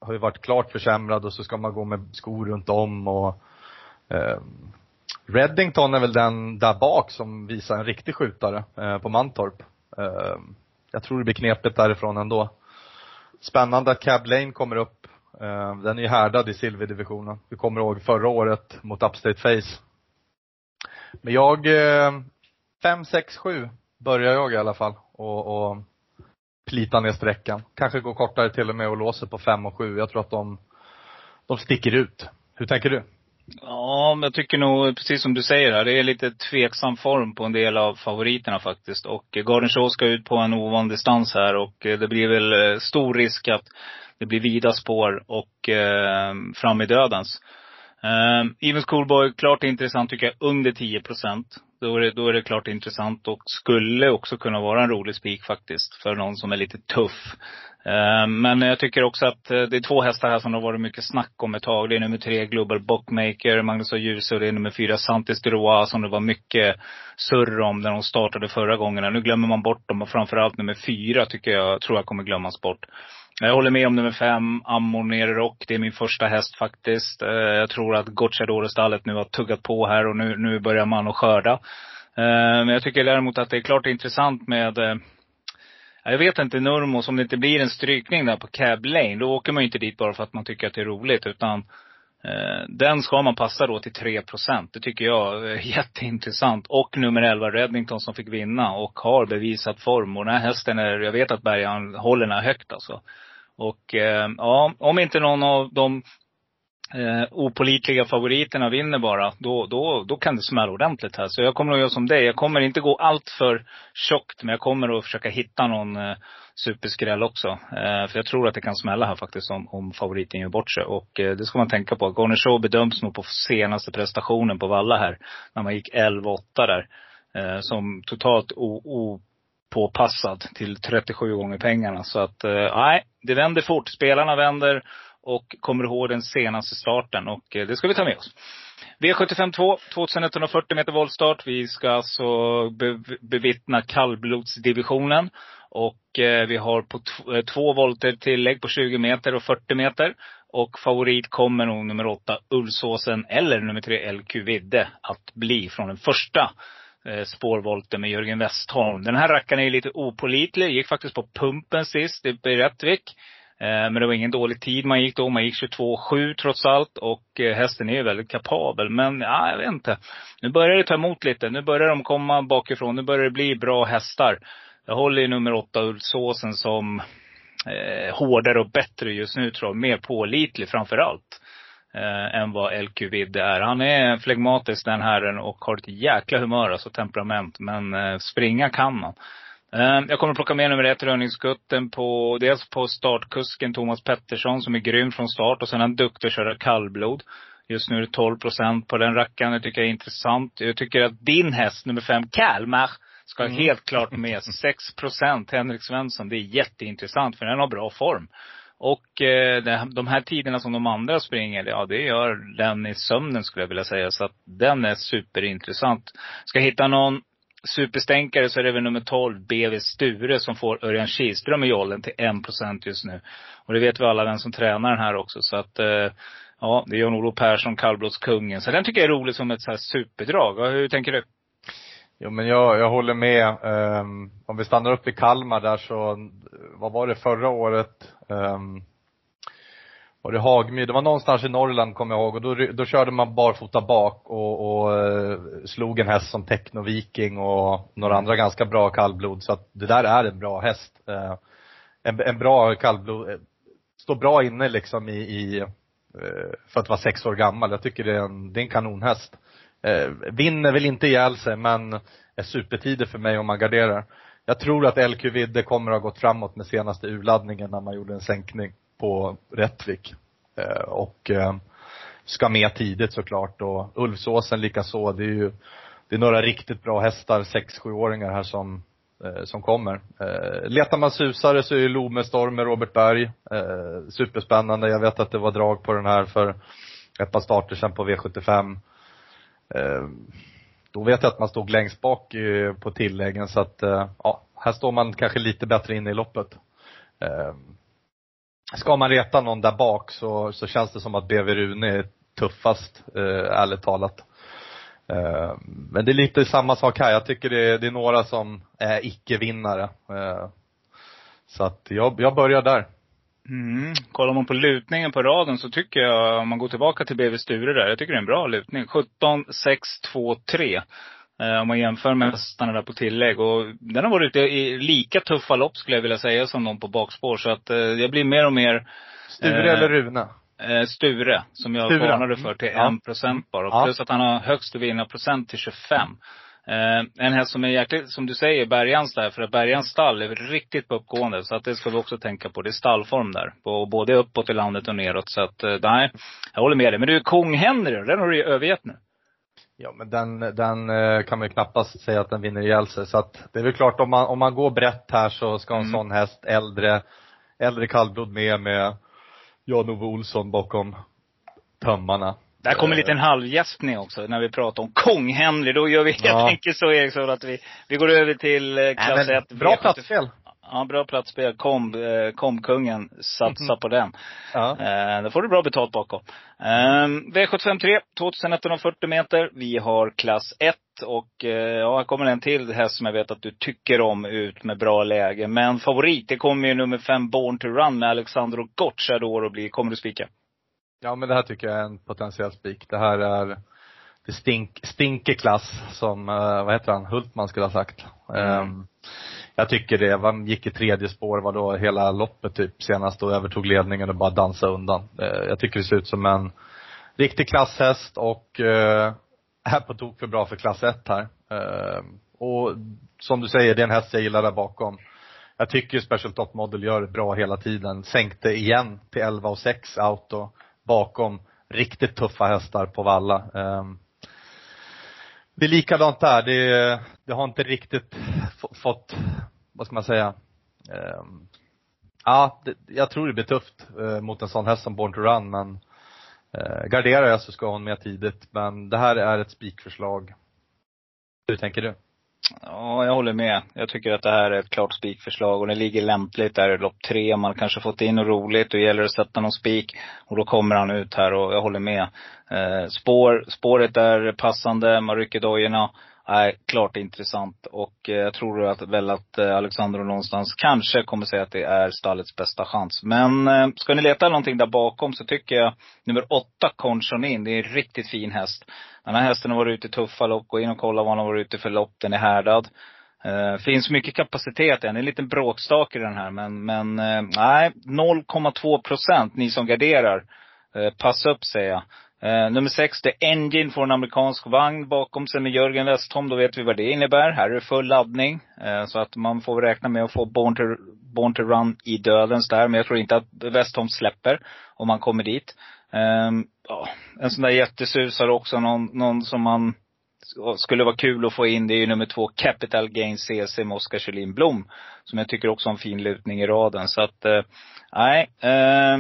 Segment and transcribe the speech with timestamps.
[0.00, 3.42] har ju varit klart försämrad och så ska man gå med skor runt om och
[4.08, 4.73] ehm,
[5.26, 9.62] Reddington är väl den där bak som visar en riktig skjutare eh, på Mantorp.
[9.98, 10.36] Eh,
[10.92, 12.50] jag tror det blir knepigt därifrån ändå.
[13.40, 15.06] Spännande att Cab Lane kommer upp.
[15.40, 17.38] Eh, den är ju härdad i silverdivisionen.
[17.48, 19.78] Vi kommer ihåg förra året mot Upstate Face.
[21.12, 21.66] Men jag,
[22.82, 25.76] 5, 6, 7 börjar jag i alla fall och, och
[26.66, 27.62] plita ner sträckan.
[27.75, 29.98] Kanske går kortare till och med och låser på 5 och 7.
[29.98, 30.58] Jag tror att de,
[31.46, 32.28] de sticker ut.
[32.54, 33.02] Hur tänker du?
[33.47, 37.35] Ja, men jag tycker nog, precis som du säger här, det är lite tveksam form
[37.35, 39.07] på en del av favoriterna faktiskt.
[39.07, 42.52] Och Garden Show ska ut på en ovan distans här och eh, det blir väl
[42.52, 43.65] eh, stor risk att
[44.19, 47.41] det blir vida spår och eh, fram i dödens.
[48.02, 51.47] Eh, Even Schoolboy, klart intressant tycker jag, under 10 procent.
[51.82, 55.14] Då är, det, då är det klart intressant och skulle också kunna vara en rolig
[55.14, 55.95] spik faktiskt.
[56.02, 57.36] För någon som är lite tuff.
[57.84, 60.62] Eh, men jag tycker också att eh, det är två hästar här som det har
[60.62, 61.88] varit mycket snack om ett tag.
[61.88, 65.42] Det är nummer tre Global Bookmaker, Magnus och Djuse och det är nummer fyra Santis
[65.42, 66.76] Duroa som det var mycket
[67.16, 69.12] surr om när de startade förra gången.
[69.12, 72.60] Nu glömmer man bort dem och framförallt nummer fyra tycker jag, tror jag kommer glömmas
[72.60, 72.86] bort.
[73.45, 75.65] Jag håller med om nummer fem, Ammoner Rock.
[75.69, 77.23] Det är min första häst faktiskt.
[77.23, 81.09] Eh, jag tror att Gocciadoro-stallet nu har tuggat på här och nu, nu börjar man
[81.09, 81.52] att skörda.
[82.17, 84.95] Eh, men jag tycker däremot att det är klart intressant med eh,
[86.05, 89.33] jag vet inte, Nurmos, om det inte blir en strykning där på Cab Lane, då
[89.33, 91.26] åker man ju inte dit bara för att man tycker att det är roligt.
[91.26, 91.59] Utan
[92.25, 94.73] eh, den ska man passa då till 3 procent.
[94.73, 96.67] Det tycker jag är jätteintressant.
[96.69, 100.17] Och nummer 11 Reddington som fick vinna och har bevisat form.
[100.17, 103.00] Och den här hästen är, jag vet att Bergan håller den här högt alltså.
[103.58, 106.02] Och eh, ja, om inte någon av de
[106.95, 111.28] eh, opolitliga favoriterna vinner bara, då, då, då kan det smälla ordentligt här.
[111.28, 112.25] Så jag kommer att göra som dig.
[112.25, 116.17] Jag kommer inte gå allt för tjockt, men jag kommer att försöka hitta någon eh,
[116.54, 117.49] superskräll också.
[117.49, 120.71] Eh, för jag tror att det kan smälla här faktiskt om, om favoriten gör bort
[120.71, 120.84] sig.
[120.84, 122.08] Och eh, det ska man tänka på.
[122.08, 125.19] Garner Show bedöms nog på senaste prestationen på Valla här.
[125.54, 126.86] När man gick 11-8 där.
[127.34, 128.52] Eh, som totalt
[129.73, 132.02] påpassad till 37 gånger pengarna.
[132.02, 133.89] Så att, eh, nej, det vänder fort.
[133.89, 134.82] Spelarna vänder
[135.23, 138.35] och kommer ihåg den senaste starten och eh, det ska vi ta med oss.
[139.00, 141.47] V75 2, 2140 meter voltstart.
[141.47, 142.25] Vi ska alltså
[143.21, 145.30] bevittna kallblodsdivisionen.
[145.71, 147.00] Och eh, vi har på
[147.35, 150.15] eh, två volter tillägg på 20 meter och 40 meter.
[150.52, 155.89] Och favorit kommer nog nummer åtta, Ulvsåsen, eller nummer tre, LQ Vidde, att bli från
[155.89, 156.50] den första
[157.04, 159.02] Eh, spårvolten med Jörgen Westholm.
[159.02, 160.71] Den här rackaren är lite opolitlig.
[160.71, 163.02] Gick faktiskt på pumpen sist, i Rättvik.
[163.60, 165.28] Eh, men det var ingen dålig tid man gick då.
[165.28, 166.99] Man gick 22,7 trots allt.
[166.99, 168.91] Och eh, hästen är ju väldigt kapabel.
[168.91, 169.99] Men ja, jag vet inte.
[170.43, 171.50] Nu börjar det ta emot lite.
[171.50, 172.97] Nu börjar de komma bakifrån.
[172.97, 174.38] Nu börjar det bli bra hästar.
[174.86, 177.02] Jag håller ju nummer åtta Ulfsåsen som
[177.67, 179.76] eh, hårdare och bättre just nu tror jag.
[179.76, 181.42] Mer pålitlig framför allt.
[181.95, 183.61] Eh, än vad LQ Vidde är.
[183.61, 187.59] Han är flegmatisk den herren och har ett jäkla humör, alltså temperament.
[187.59, 189.15] Men eh, springa kan han.
[189.73, 194.75] Eh, jag kommer plocka med nummer ett, Rönningsgutten, på, dels på startkusken Thomas Pettersson som
[194.75, 197.23] är grym från start och sen en duktig att köra kallblod.
[197.69, 199.52] Just nu är det 12 procent på den rackaren.
[199.52, 200.61] Det tycker jag är intressant.
[200.61, 202.91] Jag tycker att din häst, nummer fem, Kalmar,
[203.25, 203.57] ska mm.
[203.57, 205.50] helt klart med 6 procent.
[205.50, 206.28] Henrik Svensson.
[206.28, 208.28] Det är jätteintressant för den har bra form.
[208.84, 213.45] Och eh, de här tiderna som de andra springer, ja det gör den i sömnen
[213.45, 214.10] skulle jag vilja säga.
[214.10, 216.12] Så att den är superintressant.
[216.45, 217.21] Ska jag hitta någon
[217.64, 222.02] superstänkare så är det väl nummer 12, BV Sture, som får Örjan Kihlström i jollen
[222.02, 223.21] till 1 procent just nu.
[223.66, 225.38] Och det vet vi alla vem som tränar den här också.
[225.42, 226.12] Så att, eh,
[226.60, 228.60] ja, det är Jan-Olof Persson, kallblodskungen.
[228.60, 230.71] Så den tycker jag är rolig som ett så här superdrag.
[230.71, 231.23] Hur tänker du?
[232.25, 233.56] Jo men jag, jag håller med.
[233.63, 236.28] Um, om vi stannar upp i Kalmar där så,
[236.75, 238.13] vad var det förra året?
[238.28, 238.85] Um,
[240.23, 240.87] var det Hagmy?
[240.87, 244.23] Det var någonstans i Norrland kommer jag ihåg och då, då körde man barfota bak
[244.25, 249.43] och, och uh, slog en häst som Technoviking och några andra ganska bra kallblod.
[249.43, 251.00] Så att det där är en bra häst.
[251.08, 251.35] Uh,
[252.02, 253.37] en, en bra kallblod, eh,
[253.97, 255.69] står bra inne liksom i, i eh,
[256.67, 257.71] för att vara sex år gammal.
[257.71, 259.37] Jag tycker det är en, det är en kanonhäst.
[259.82, 261.92] Eh, vinner väl inte ihjäl sig men
[262.36, 264.04] är supertider för mig om man garderar.
[264.47, 267.95] Jag tror att LQ Vidde kommer att ha gått framåt med senaste urladdningen när man
[267.95, 270.14] gjorde en sänkning på Rättvik.
[270.56, 271.54] Eh, och eh,
[272.25, 275.12] ska med tidigt såklart och Ulfsåsen likaså.
[275.12, 275.52] Det är ju,
[276.08, 278.82] det är några riktigt bra hästar, 6-7-åringar här som,
[279.25, 280.00] eh, som kommer.
[280.21, 283.23] Eh, letar man susare så är ju Lomestorm med Robert Berg.
[283.50, 284.88] Eh, superspännande.
[284.88, 286.54] Jag vet att det var drag på den här för
[287.21, 288.76] ett par starter sedan på V75.
[289.75, 290.08] Eh,
[290.91, 292.35] då vet jag att man stod längst bak
[292.80, 296.58] på tilläggen så att, eh, ja, här står man kanske lite bättre inne i loppet.
[297.21, 297.54] Eh,
[298.75, 302.06] ska man reta någon där bak så, så känns det som att BV Rune är
[302.39, 304.25] tuffast, ärligt talat.
[305.65, 307.13] Men det är lite samma sak här.
[307.13, 309.89] Jag tycker det är, det är några som är icke-vinnare.
[311.47, 312.87] Så att jag, jag börjar där.
[313.49, 313.95] Mm.
[314.13, 317.37] Kollar man på lutningen på raden så tycker jag, om man går tillbaka till BV
[317.37, 318.87] Sture där, jag tycker det är en bra lutning.
[318.87, 320.81] 17, 6, 2, 3.
[321.61, 323.41] om man jämför med hästarna där på tillägg.
[323.41, 326.81] Och den har varit ute i lika tuffa lopp skulle jag vilja säga som de
[326.81, 327.37] på bakspår.
[327.37, 328.89] Så att eh, jag blir mer och mer
[329.28, 330.26] Sture eh, eller Rune?
[330.63, 332.09] Eh, Sture, som jag Sture.
[332.09, 332.97] varnade för till mm.
[332.97, 333.67] 1 procent bara.
[333.67, 333.85] Ja.
[333.85, 336.09] Plus att han har högst vinnarprocent till 25.
[336.66, 339.30] Eh, en häst som är jäkligt, som du säger, Bergans där.
[339.30, 341.44] För att Bergans stall är riktigt på uppgående.
[341.44, 342.62] Så att det ska vi också tänka på.
[342.62, 343.54] Det är stallform där.
[343.64, 345.30] På, både uppåt i landet och neråt.
[345.30, 346.10] Så att, eh, nej,
[346.54, 346.98] jag håller med dig.
[346.98, 348.96] Men du, Kung Henry den har du ju övergett nu.
[349.76, 353.06] Ja men den, den eh, kan man ju knappast säga att den vinner ihjäl sig.
[353.06, 355.75] Så att det är väl klart om man, om man går brett här så ska
[355.75, 355.92] en mm.
[355.92, 357.02] sån häst, äldre,
[357.58, 358.96] äldre kallblod med, med
[359.64, 360.96] Jan-Ove Olsson bakom
[361.84, 362.34] tömmarna.
[362.62, 365.72] Där kommer en liten halvgäspning också när vi pratar om Kong-Henry.
[365.72, 366.48] Då gör vi helt ja.
[366.48, 369.48] enkelt så Eriksson att vi, vi går över till eh, klass 1.
[369.48, 370.28] Bra platsspel.
[370.72, 371.56] Ja, bra platsspel.
[371.56, 372.62] Kom, eh, kom
[373.20, 373.78] Satsa mm.
[373.80, 374.12] på den.
[374.54, 374.70] Ja.
[374.70, 376.20] Eh, då får du bra betalt bakom.
[376.60, 379.50] Eh, V753, 2140 meter.
[379.54, 380.76] Vi har klass 1.
[381.06, 384.25] Och eh, ja, här kommer en till häst som jag vet att du tycker om
[384.25, 385.48] ut med bra läge.
[385.48, 389.68] Men favorit, det kommer ju nummer 5 Born to Run med Alexandro Gocciador att bli.
[389.68, 390.28] Kommer du spika?
[391.04, 392.86] Ja men det här tycker jag är en potentiell spik.
[392.88, 393.58] Det här är
[394.26, 398.04] det stink, stinkeklass som, uh, vad heter han, Hultman skulle ha sagt.
[398.28, 398.60] Mm.
[398.60, 398.86] Um,
[399.54, 400.19] jag tycker det.
[400.19, 404.17] Man gick i tredje spår, var då hela loppet typ senast och övertog ledningen och
[404.17, 405.08] bara dansade undan.
[405.23, 406.52] Uh, jag tycker det ser ut som en
[407.17, 409.12] riktig klasshäst och uh,
[409.65, 411.23] är på tok för bra för klass 1 här.
[411.52, 412.04] Uh,
[412.38, 412.73] och
[413.21, 414.99] som du säger, det är en häst jag gillar där bakom.
[415.56, 418.04] Jag tycker Special Top Model gör det bra hela tiden.
[418.04, 420.50] Sänkte igen till 11 och 6 auto
[420.82, 423.50] bakom riktigt tuffa hästar på valla.
[423.54, 423.99] Ehm,
[425.54, 426.42] det är likadant där.
[426.42, 428.16] Det, det har inte riktigt
[428.82, 429.16] fått,
[429.73, 430.34] vad ska man säga,
[430.90, 431.49] ehm,
[432.25, 435.50] ja, jag tror det blir tufft eh, mot en sån häst som Born to Run
[435.50, 435.78] men
[436.52, 438.49] eh, garderar jag så ska hon med tidigt.
[438.50, 440.34] Men det här är ett spikförslag.
[441.49, 441.95] Hur tänker du?
[442.63, 443.63] Ja, jag håller med.
[443.75, 446.78] Jag tycker att det här är ett klart spikförslag och det ligger lämpligt där i
[446.78, 447.37] lopp tre.
[447.37, 448.71] Man kanske fått in något roligt.
[448.71, 449.97] Då gäller det att sätta någon spik.
[450.26, 452.02] Och då kommer han ut här och jag håller med.
[452.50, 455.00] Eh, spår, spåret är passande.
[455.00, 455.91] Man rycker dojorna.
[456.28, 457.67] Nej, klart intressant.
[457.67, 461.63] Och eh, jag tror att, väl att eh, Alexandro någonstans kanske kommer säga att det
[461.63, 463.02] är stallets bästa chans.
[463.02, 467.50] Men eh, ska ni leta någonting där bakom så tycker jag nummer åtta, Conchonin, det
[467.50, 468.65] är en riktigt fin häst.
[469.04, 470.49] Den här hästen har varit ute i tuffa lopp.
[470.49, 471.93] Gå in och kolla vad han har varit ute för lopp.
[472.00, 472.69] Den är härdad.
[473.26, 474.95] Uh, finns mycket kapacitet i den.
[474.95, 476.30] Det är en liten bråkstake i den här.
[476.30, 480.25] Men, men uh, nej, 0,2 procent, ni som garderar.
[480.76, 481.82] Uh, passa upp säger jag.
[482.25, 486.28] Uh, nummer sex, The Engine får en amerikansk vagn bakom sig med Jörgen Westholm.
[486.28, 487.30] Då vet vi vad det innebär.
[487.30, 488.41] Här är det full laddning.
[488.65, 490.63] Uh, så att man får räkna med att få Born to,
[491.15, 492.69] Born to Run i dödens där.
[492.69, 494.41] Men jag tror inte att Westholm släpper
[494.76, 495.54] om man kommer dit.
[495.93, 496.89] Um, ja,
[497.21, 498.61] en sån där jättesusare också.
[498.61, 499.75] Någon, någon som man
[500.56, 503.76] skulle vara kul att få in, det är ju nummer två, Capital Gain CC med
[503.76, 504.69] Oskar Kjellin Blom.
[505.04, 506.89] Som jag tycker också har en fin lutning i raden.
[506.89, 507.43] Så att, eh,
[507.93, 508.30] nej.
[508.43, 508.52] nej.
[508.52, 508.99] Eh,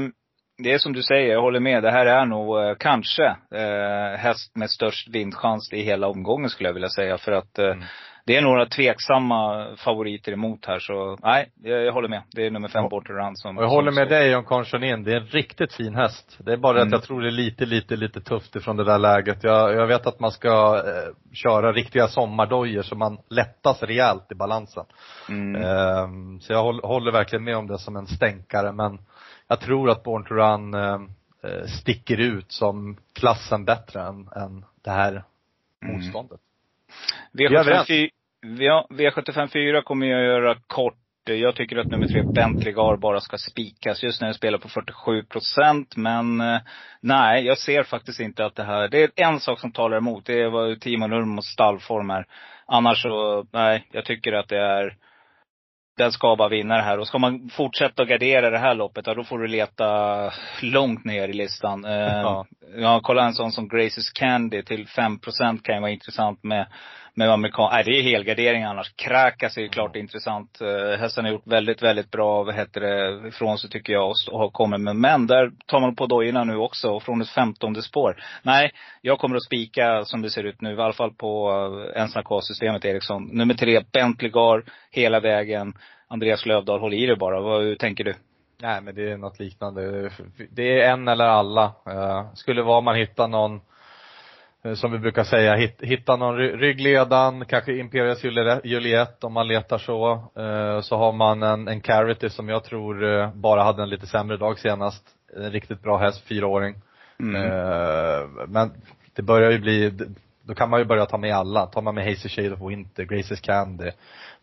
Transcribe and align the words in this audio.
det 0.62 0.72
är 0.72 0.78
som 0.78 0.92
du 0.92 1.02
säger, 1.02 1.32
jag 1.32 1.42
håller 1.42 1.60
med. 1.60 1.82
Det 1.82 1.90
här 1.90 2.06
är 2.06 2.26
nog 2.26 2.58
eh, 2.58 2.74
kanske 2.78 3.24
eh, 3.54 4.18
häst 4.18 4.56
med 4.56 4.70
störst 4.70 5.08
vindchans 5.08 5.72
i 5.72 5.82
hela 5.82 6.08
omgången 6.08 6.50
skulle 6.50 6.68
jag 6.68 6.74
vilja 6.74 6.88
säga. 6.88 7.18
För 7.18 7.32
att 7.32 7.58
eh, 7.58 7.66
mm. 7.66 7.84
det 8.26 8.36
är 8.36 8.42
några 8.42 8.66
tveksamma 8.66 9.66
favoriter 9.76 10.32
emot 10.32 10.66
här. 10.66 10.78
Så 10.78 11.18
nej, 11.22 11.50
jag, 11.62 11.84
jag 11.84 11.92
håller 11.92 12.08
med. 12.08 12.22
Det 12.30 12.46
är 12.46 12.50
nummer 12.50 12.68
fem, 12.68 12.82
ja. 12.82 12.88
Border 12.88 13.14
Run 13.14 13.36
som 13.36 13.56
Och 13.58 13.62
jag 13.62 13.70
som 13.70 13.76
håller 13.76 13.92
med 13.92 14.08
dig 14.08 14.36
om 14.36 14.44
Conchonin. 14.44 15.04
Det 15.04 15.12
är 15.12 15.16
en 15.16 15.26
riktigt 15.26 15.72
fin 15.72 15.94
häst. 15.94 16.38
Det 16.38 16.52
är 16.52 16.56
bara 16.56 16.76
Mm. 16.76 16.88
att 16.88 16.92
jag 16.92 17.02
tror 17.02 17.20
det 17.22 17.28
är 17.28 17.30
lite, 17.30 17.66
lite, 17.66 17.96
lite 17.96 18.20
tufft 18.20 18.56
ifrån 18.56 18.76
det 18.76 18.84
där 18.84 18.98
läget. 18.98 19.44
Jag, 19.44 19.74
jag 19.74 19.86
vet 19.86 20.06
att 20.06 20.20
man 20.20 20.30
ska 20.30 20.76
eh, 20.76 21.34
köra 21.34 21.72
riktiga 21.72 22.08
sommardojor 22.08 22.82
så 22.82 22.96
man 22.96 23.18
lättas 23.30 23.82
rejält 23.82 24.32
i 24.32 24.34
balansen. 24.34 24.84
Mm. 25.28 25.62
Ehm, 25.62 26.40
så 26.40 26.52
jag 26.52 26.62
håller, 26.62 26.82
håller 26.82 27.12
verkligen 27.12 27.44
med 27.44 27.56
om 27.56 27.66
det 27.66 27.78
som 27.78 27.96
en 27.96 28.06
stänkare 28.06 28.72
men 28.72 28.98
jag 29.52 29.60
tror 29.60 29.90
att 29.90 30.02
Born 30.02 30.24
to 30.24 30.34
Run 30.34 30.74
eh, 30.74 31.00
eh, 31.50 31.66
sticker 31.66 32.20
ut 32.20 32.52
som 32.52 32.96
klassen 33.12 33.64
bättre 33.64 34.00
än, 34.02 34.28
än 34.36 34.64
det 34.84 34.90
här 34.90 35.22
Mm. 35.82 35.94
motståndet. 35.96 36.40
V75 37.32 37.54
är 37.54 37.58
överens. 37.58 37.86
fy- 37.88 38.10
ja, 38.58 38.86
V75 38.90 39.46
4 39.46 39.82
kommer 39.82 40.06
jag 40.06 40.22
göra 40.24 40.56
kort. 40.66 40.96
Jag 41.24 41.54
tycker 41.56 41.76
att 41.76 41.90
nummer 41.90 42.06
tre, 42.06 42.22
Bentley 42.34 42.72
Gar, 42.72 42.96
bara 42.96 43.20
ska 43.20 43.38
spikas. 43.38 44.02
Just 44.02 44.20
när 44.20 44.28
jag 44.28 44.36
spelar 44.36 44.58
på 44.58 44.68
47 44.68 45.22
procent. 45.24 45.96
Men 45.96 46.40
eh, 46.40 46.60
nej, 47.00 47.44
jag 47.46 47.58
ser 47.58 47.82
faktiskt 47.82 48.20
inte 48.20 48.44
att 48.44 48.54
det 48.54 48.64
här, 48.64 48.88
det 48.88 49.02
är 49.02 49.10
en 49.26 49.40
sak 49.40 49.60
som 49.60 49.72
talar 49.72 49.96
emot. 49.96 50.26
Det 50.26 50.40
är 50.42 50.50
vad 50.50 50.80
Timo 50.80 51.06
Nurmos 51.06 51.46
stallform 51.46 52.10
är. 52.10 52.26
Annars 52.66 53.02
så, 53.02 53.46
nej, 53.52 53.88
jag 53.92 54.04
tycker 54.04 54.32
att 54.32 54.48
det 54.48 54.58
är 54.60 54.96
den 56.02 56.12
ska 56.12 56.36
bara 56.36 56.48
vinna 56.48 56.76
det 56.76 56.82
här. 56.82 56.98
Och 56.98 57.06
ska 57.06 57.18
man 57.18 57.48
fortsätta 57.52 58.02
att 58.02 58.08
gardera 58.08 58.50
det 58.50 58.58
här 58.58 58.74
loppet, 58.74 59.06
ja, 59.06 59.14
då 59.14 59.24
får 59.24 59.38
du 59.38 59.46
leta 59.48 60.30
långt 60.62 61.04
ner 61.04 61.28
i 61.28 61.32
listan. 61.32 61.84
Eh, 61.84 61.92
Ja. 62.20 62.46
ja, 62.76 63.00
kolla 63.02 63.24
en 63.24 63.34
sån 63.34 63.52
som 63.52 63.68
Graces 63.68 64.10
Candy 64.10 64.62
till 64.62 64.86
5% 64.86 65.62
kan 65.62 65.74
ju 65.74 65.80
vara 65.80 65.90
intressant 65.90 66.42
med, 66.44 66.66
med 67.14 67.30
amerikan. 67.30 67.68
Nej, 67.72 67.84
det 67.84 67.90
är 67.90 68.02
helgardering 68.02 68.62
annars. 68.62 68.92
Krakas 68.96 69.56
är 69.56 69.62
ju 69.62 69.68
klart 69.68 69.96
intressant. 69.96 70.58
Uh, 70.62 70.96
hästen 70.98 71.24
har 71.24 71.32
gjort 71.32 71.46
väldigt, 71.46 71.82
väldigt 71.82 72.10
bra, 72.10 72.42
vad 72.42 72.54
heter 72.54 72.80
det, 72.80 73.28
ifrån 73.28 73.58
sig 73.58 73.70
tycker 73.70 73.92
jag 73.92 74.14
och 74.30 74.38
har 74.38 74.50
kommit 74.50 74.80
med. 74.80 74.96
Men 74.96 75.26
där 75.26 75.52
tar 75.66 75.80
man 75.80 75.96
på 75.96 76.06
dojorna 76.06 76.44
nu 76.44 76.56
också 76.56 77.00
från 77.00 77.22
ett 77.22 77.28
femtonde 77.28 77.82
spår. 77.82 78.16
Nej, 78.42 78.70
jag 79.00 79.18
kommer 79.18 79.36
att 79.36 79.44
spika 79.44 80.04
som 80.04 80.22
det 80.22 80.30
ser 80.30 80.44
ut 80.44 80.60
nu, 80.60 80.74
i 80.74 80.80
alla 80.80 80.92
fall 80.92 81.14
på 81.14 81.50
uh, 81.50 82.02
Ensna-systemet 82.02 82.84
Eriksson. 82.84 83.28
Nummer 83.32 83.54
tre, 83.54 83.80
Bentley 83.92 84.30
Gar, 84.30 84.64
hela 84.90 85.20
vägen. 85.20 85.74
Andreas 86.08 86.46
Lövdahl, 86.46 86.80
håll 86.80 86.94
i 86.94 87.06
dig 87.06 87.16
bara. 87.16 87.40
Vad 87.40 87.62
hur 87.62 87.76
tänker 87.76 88.04
du? 88.04 88.14
Nej 88.62 88.80
men 88.80 88.94
det 88.94 89.10
är 89.10 89.16
något 89.16 89.38
liknande. 89.38 90.10
Det 90.50 90.80
är 90.80 90.92
en 90.92 91.08
eller 91.08 91.24
alla. 91.24 91.64
Eh, 91.86 92.32
skulle 92.34 92.62
vara 92.62 92.80
man 92.80 92.96
hittar 92.96 93.28
någon, 93.28 93.54
eh, 93.54 93.60
som 94.74 94.92
vi 94.92 94.98
brukar 94.98 95.24
säga, 95.24 95.54
hit, 95.54 95.76
hitta 95.80 96.16
någon 96.16 96.36
ry- 96.38 96.56
ryggledan, 96.56 97.44
kanske 97.44 97.72
Imperias 97.76 98.24
Juliet- 98.64 99.24
om 99.24 99.32
man 99.32 99.48
letar 99.48 99.78
så. 99.78 100.12
Eh, 100.36 100.80
Så 100.80 100.96
har 100.96 101.12
man 101.12 101.42
en, 101.42 101.68
en 101.68 101.80
Carity 101.80 102.28
som 102.28 102.48
jag 102.48 102.64
tror 102.64 103.04
eh, 103.04 103.34
bara 103.34 103.62
hade 103.62 103.82
en 103.82 103.88
lite 103.90 104.06
sämre 104.06 104.36
dag 104.36 104.58
senast. 104.58 105.04
En 105.36 105.50
riktigt 105.52 105.82
bra 105.82 105.96
häst, 105.98 106.24
fyraåring. 106.28 106.74
Mm. 107.20 107.42
Eh, 107.42 108.28
Men 108.48 108.70
det 109.14 109.22
börjar 109.22 109.50
ju 109.50 109.58
bli, 109.58 109.90
då 110.42 110.54
kan 110.54 110.70
man 110.70 110.80
ju 110.80 110.84
börja 110.86 111.06
ta 111.06 111.18
med 111.18 111.34
alla. 111.36 111.66
Tar 111.66 111.82
man 111.82 111.94
med 111.94 112.04
Hazy 112.04 112.28
Shade 112.28 112.52
of 112.52 112.70
Winter, 112.70 113.04
Graces 113.04 113.40
Candy, 113.40 113.90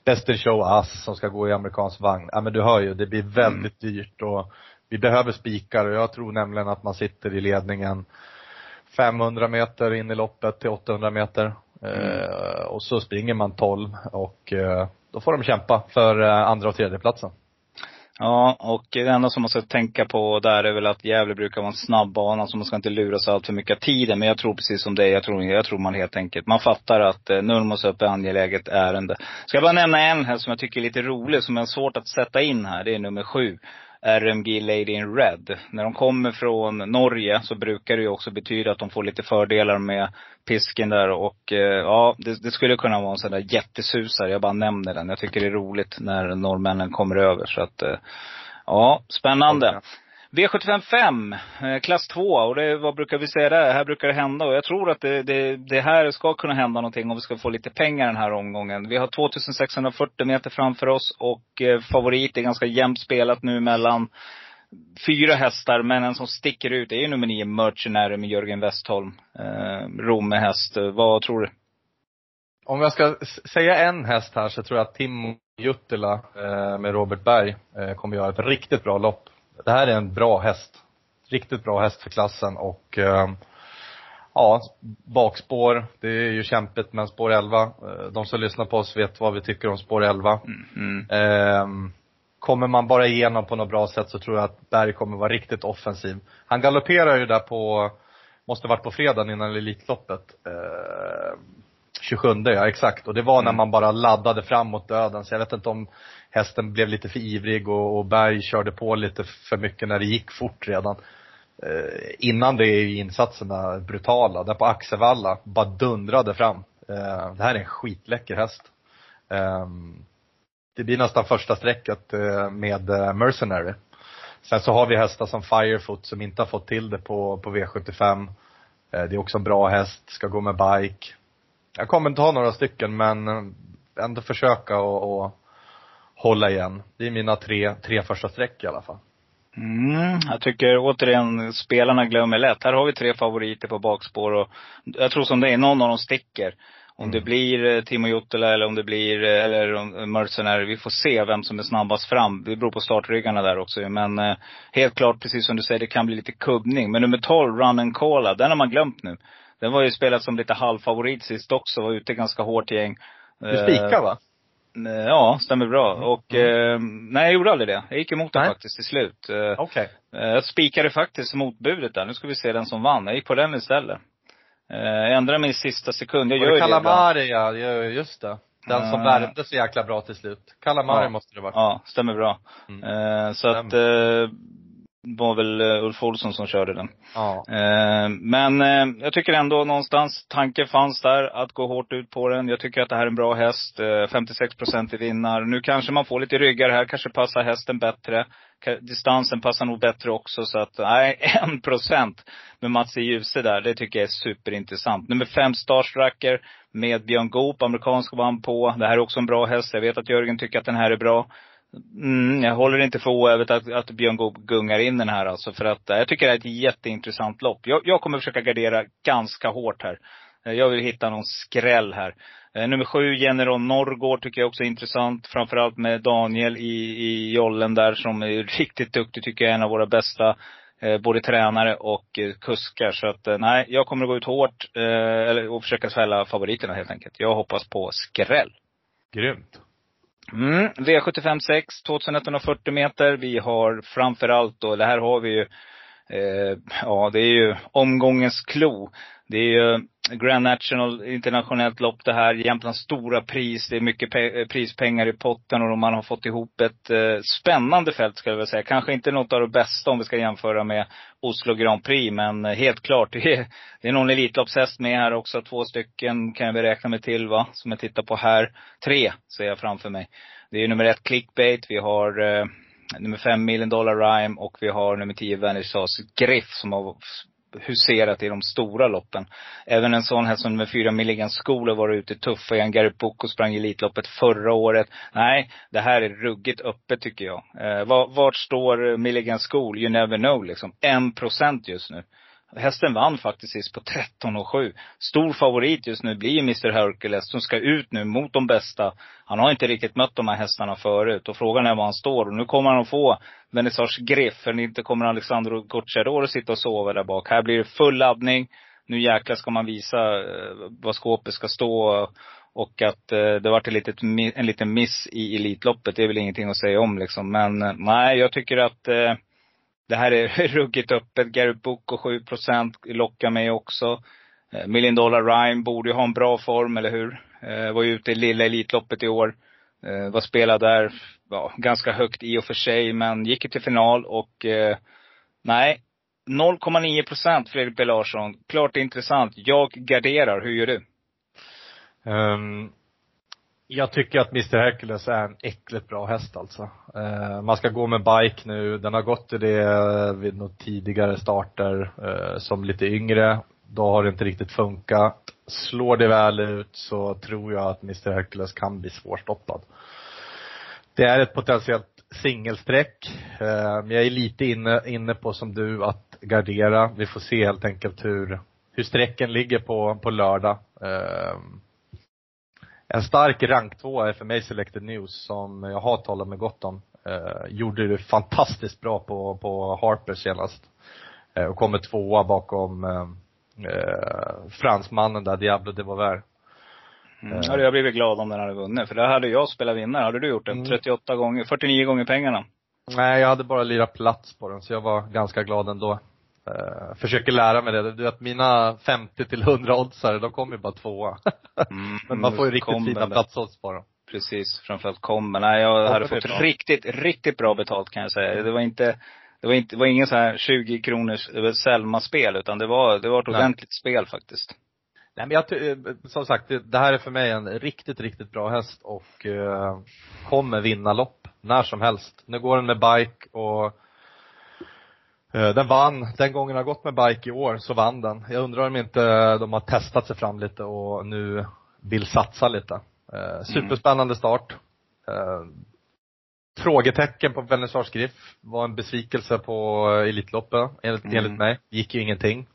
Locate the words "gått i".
349.01-349.38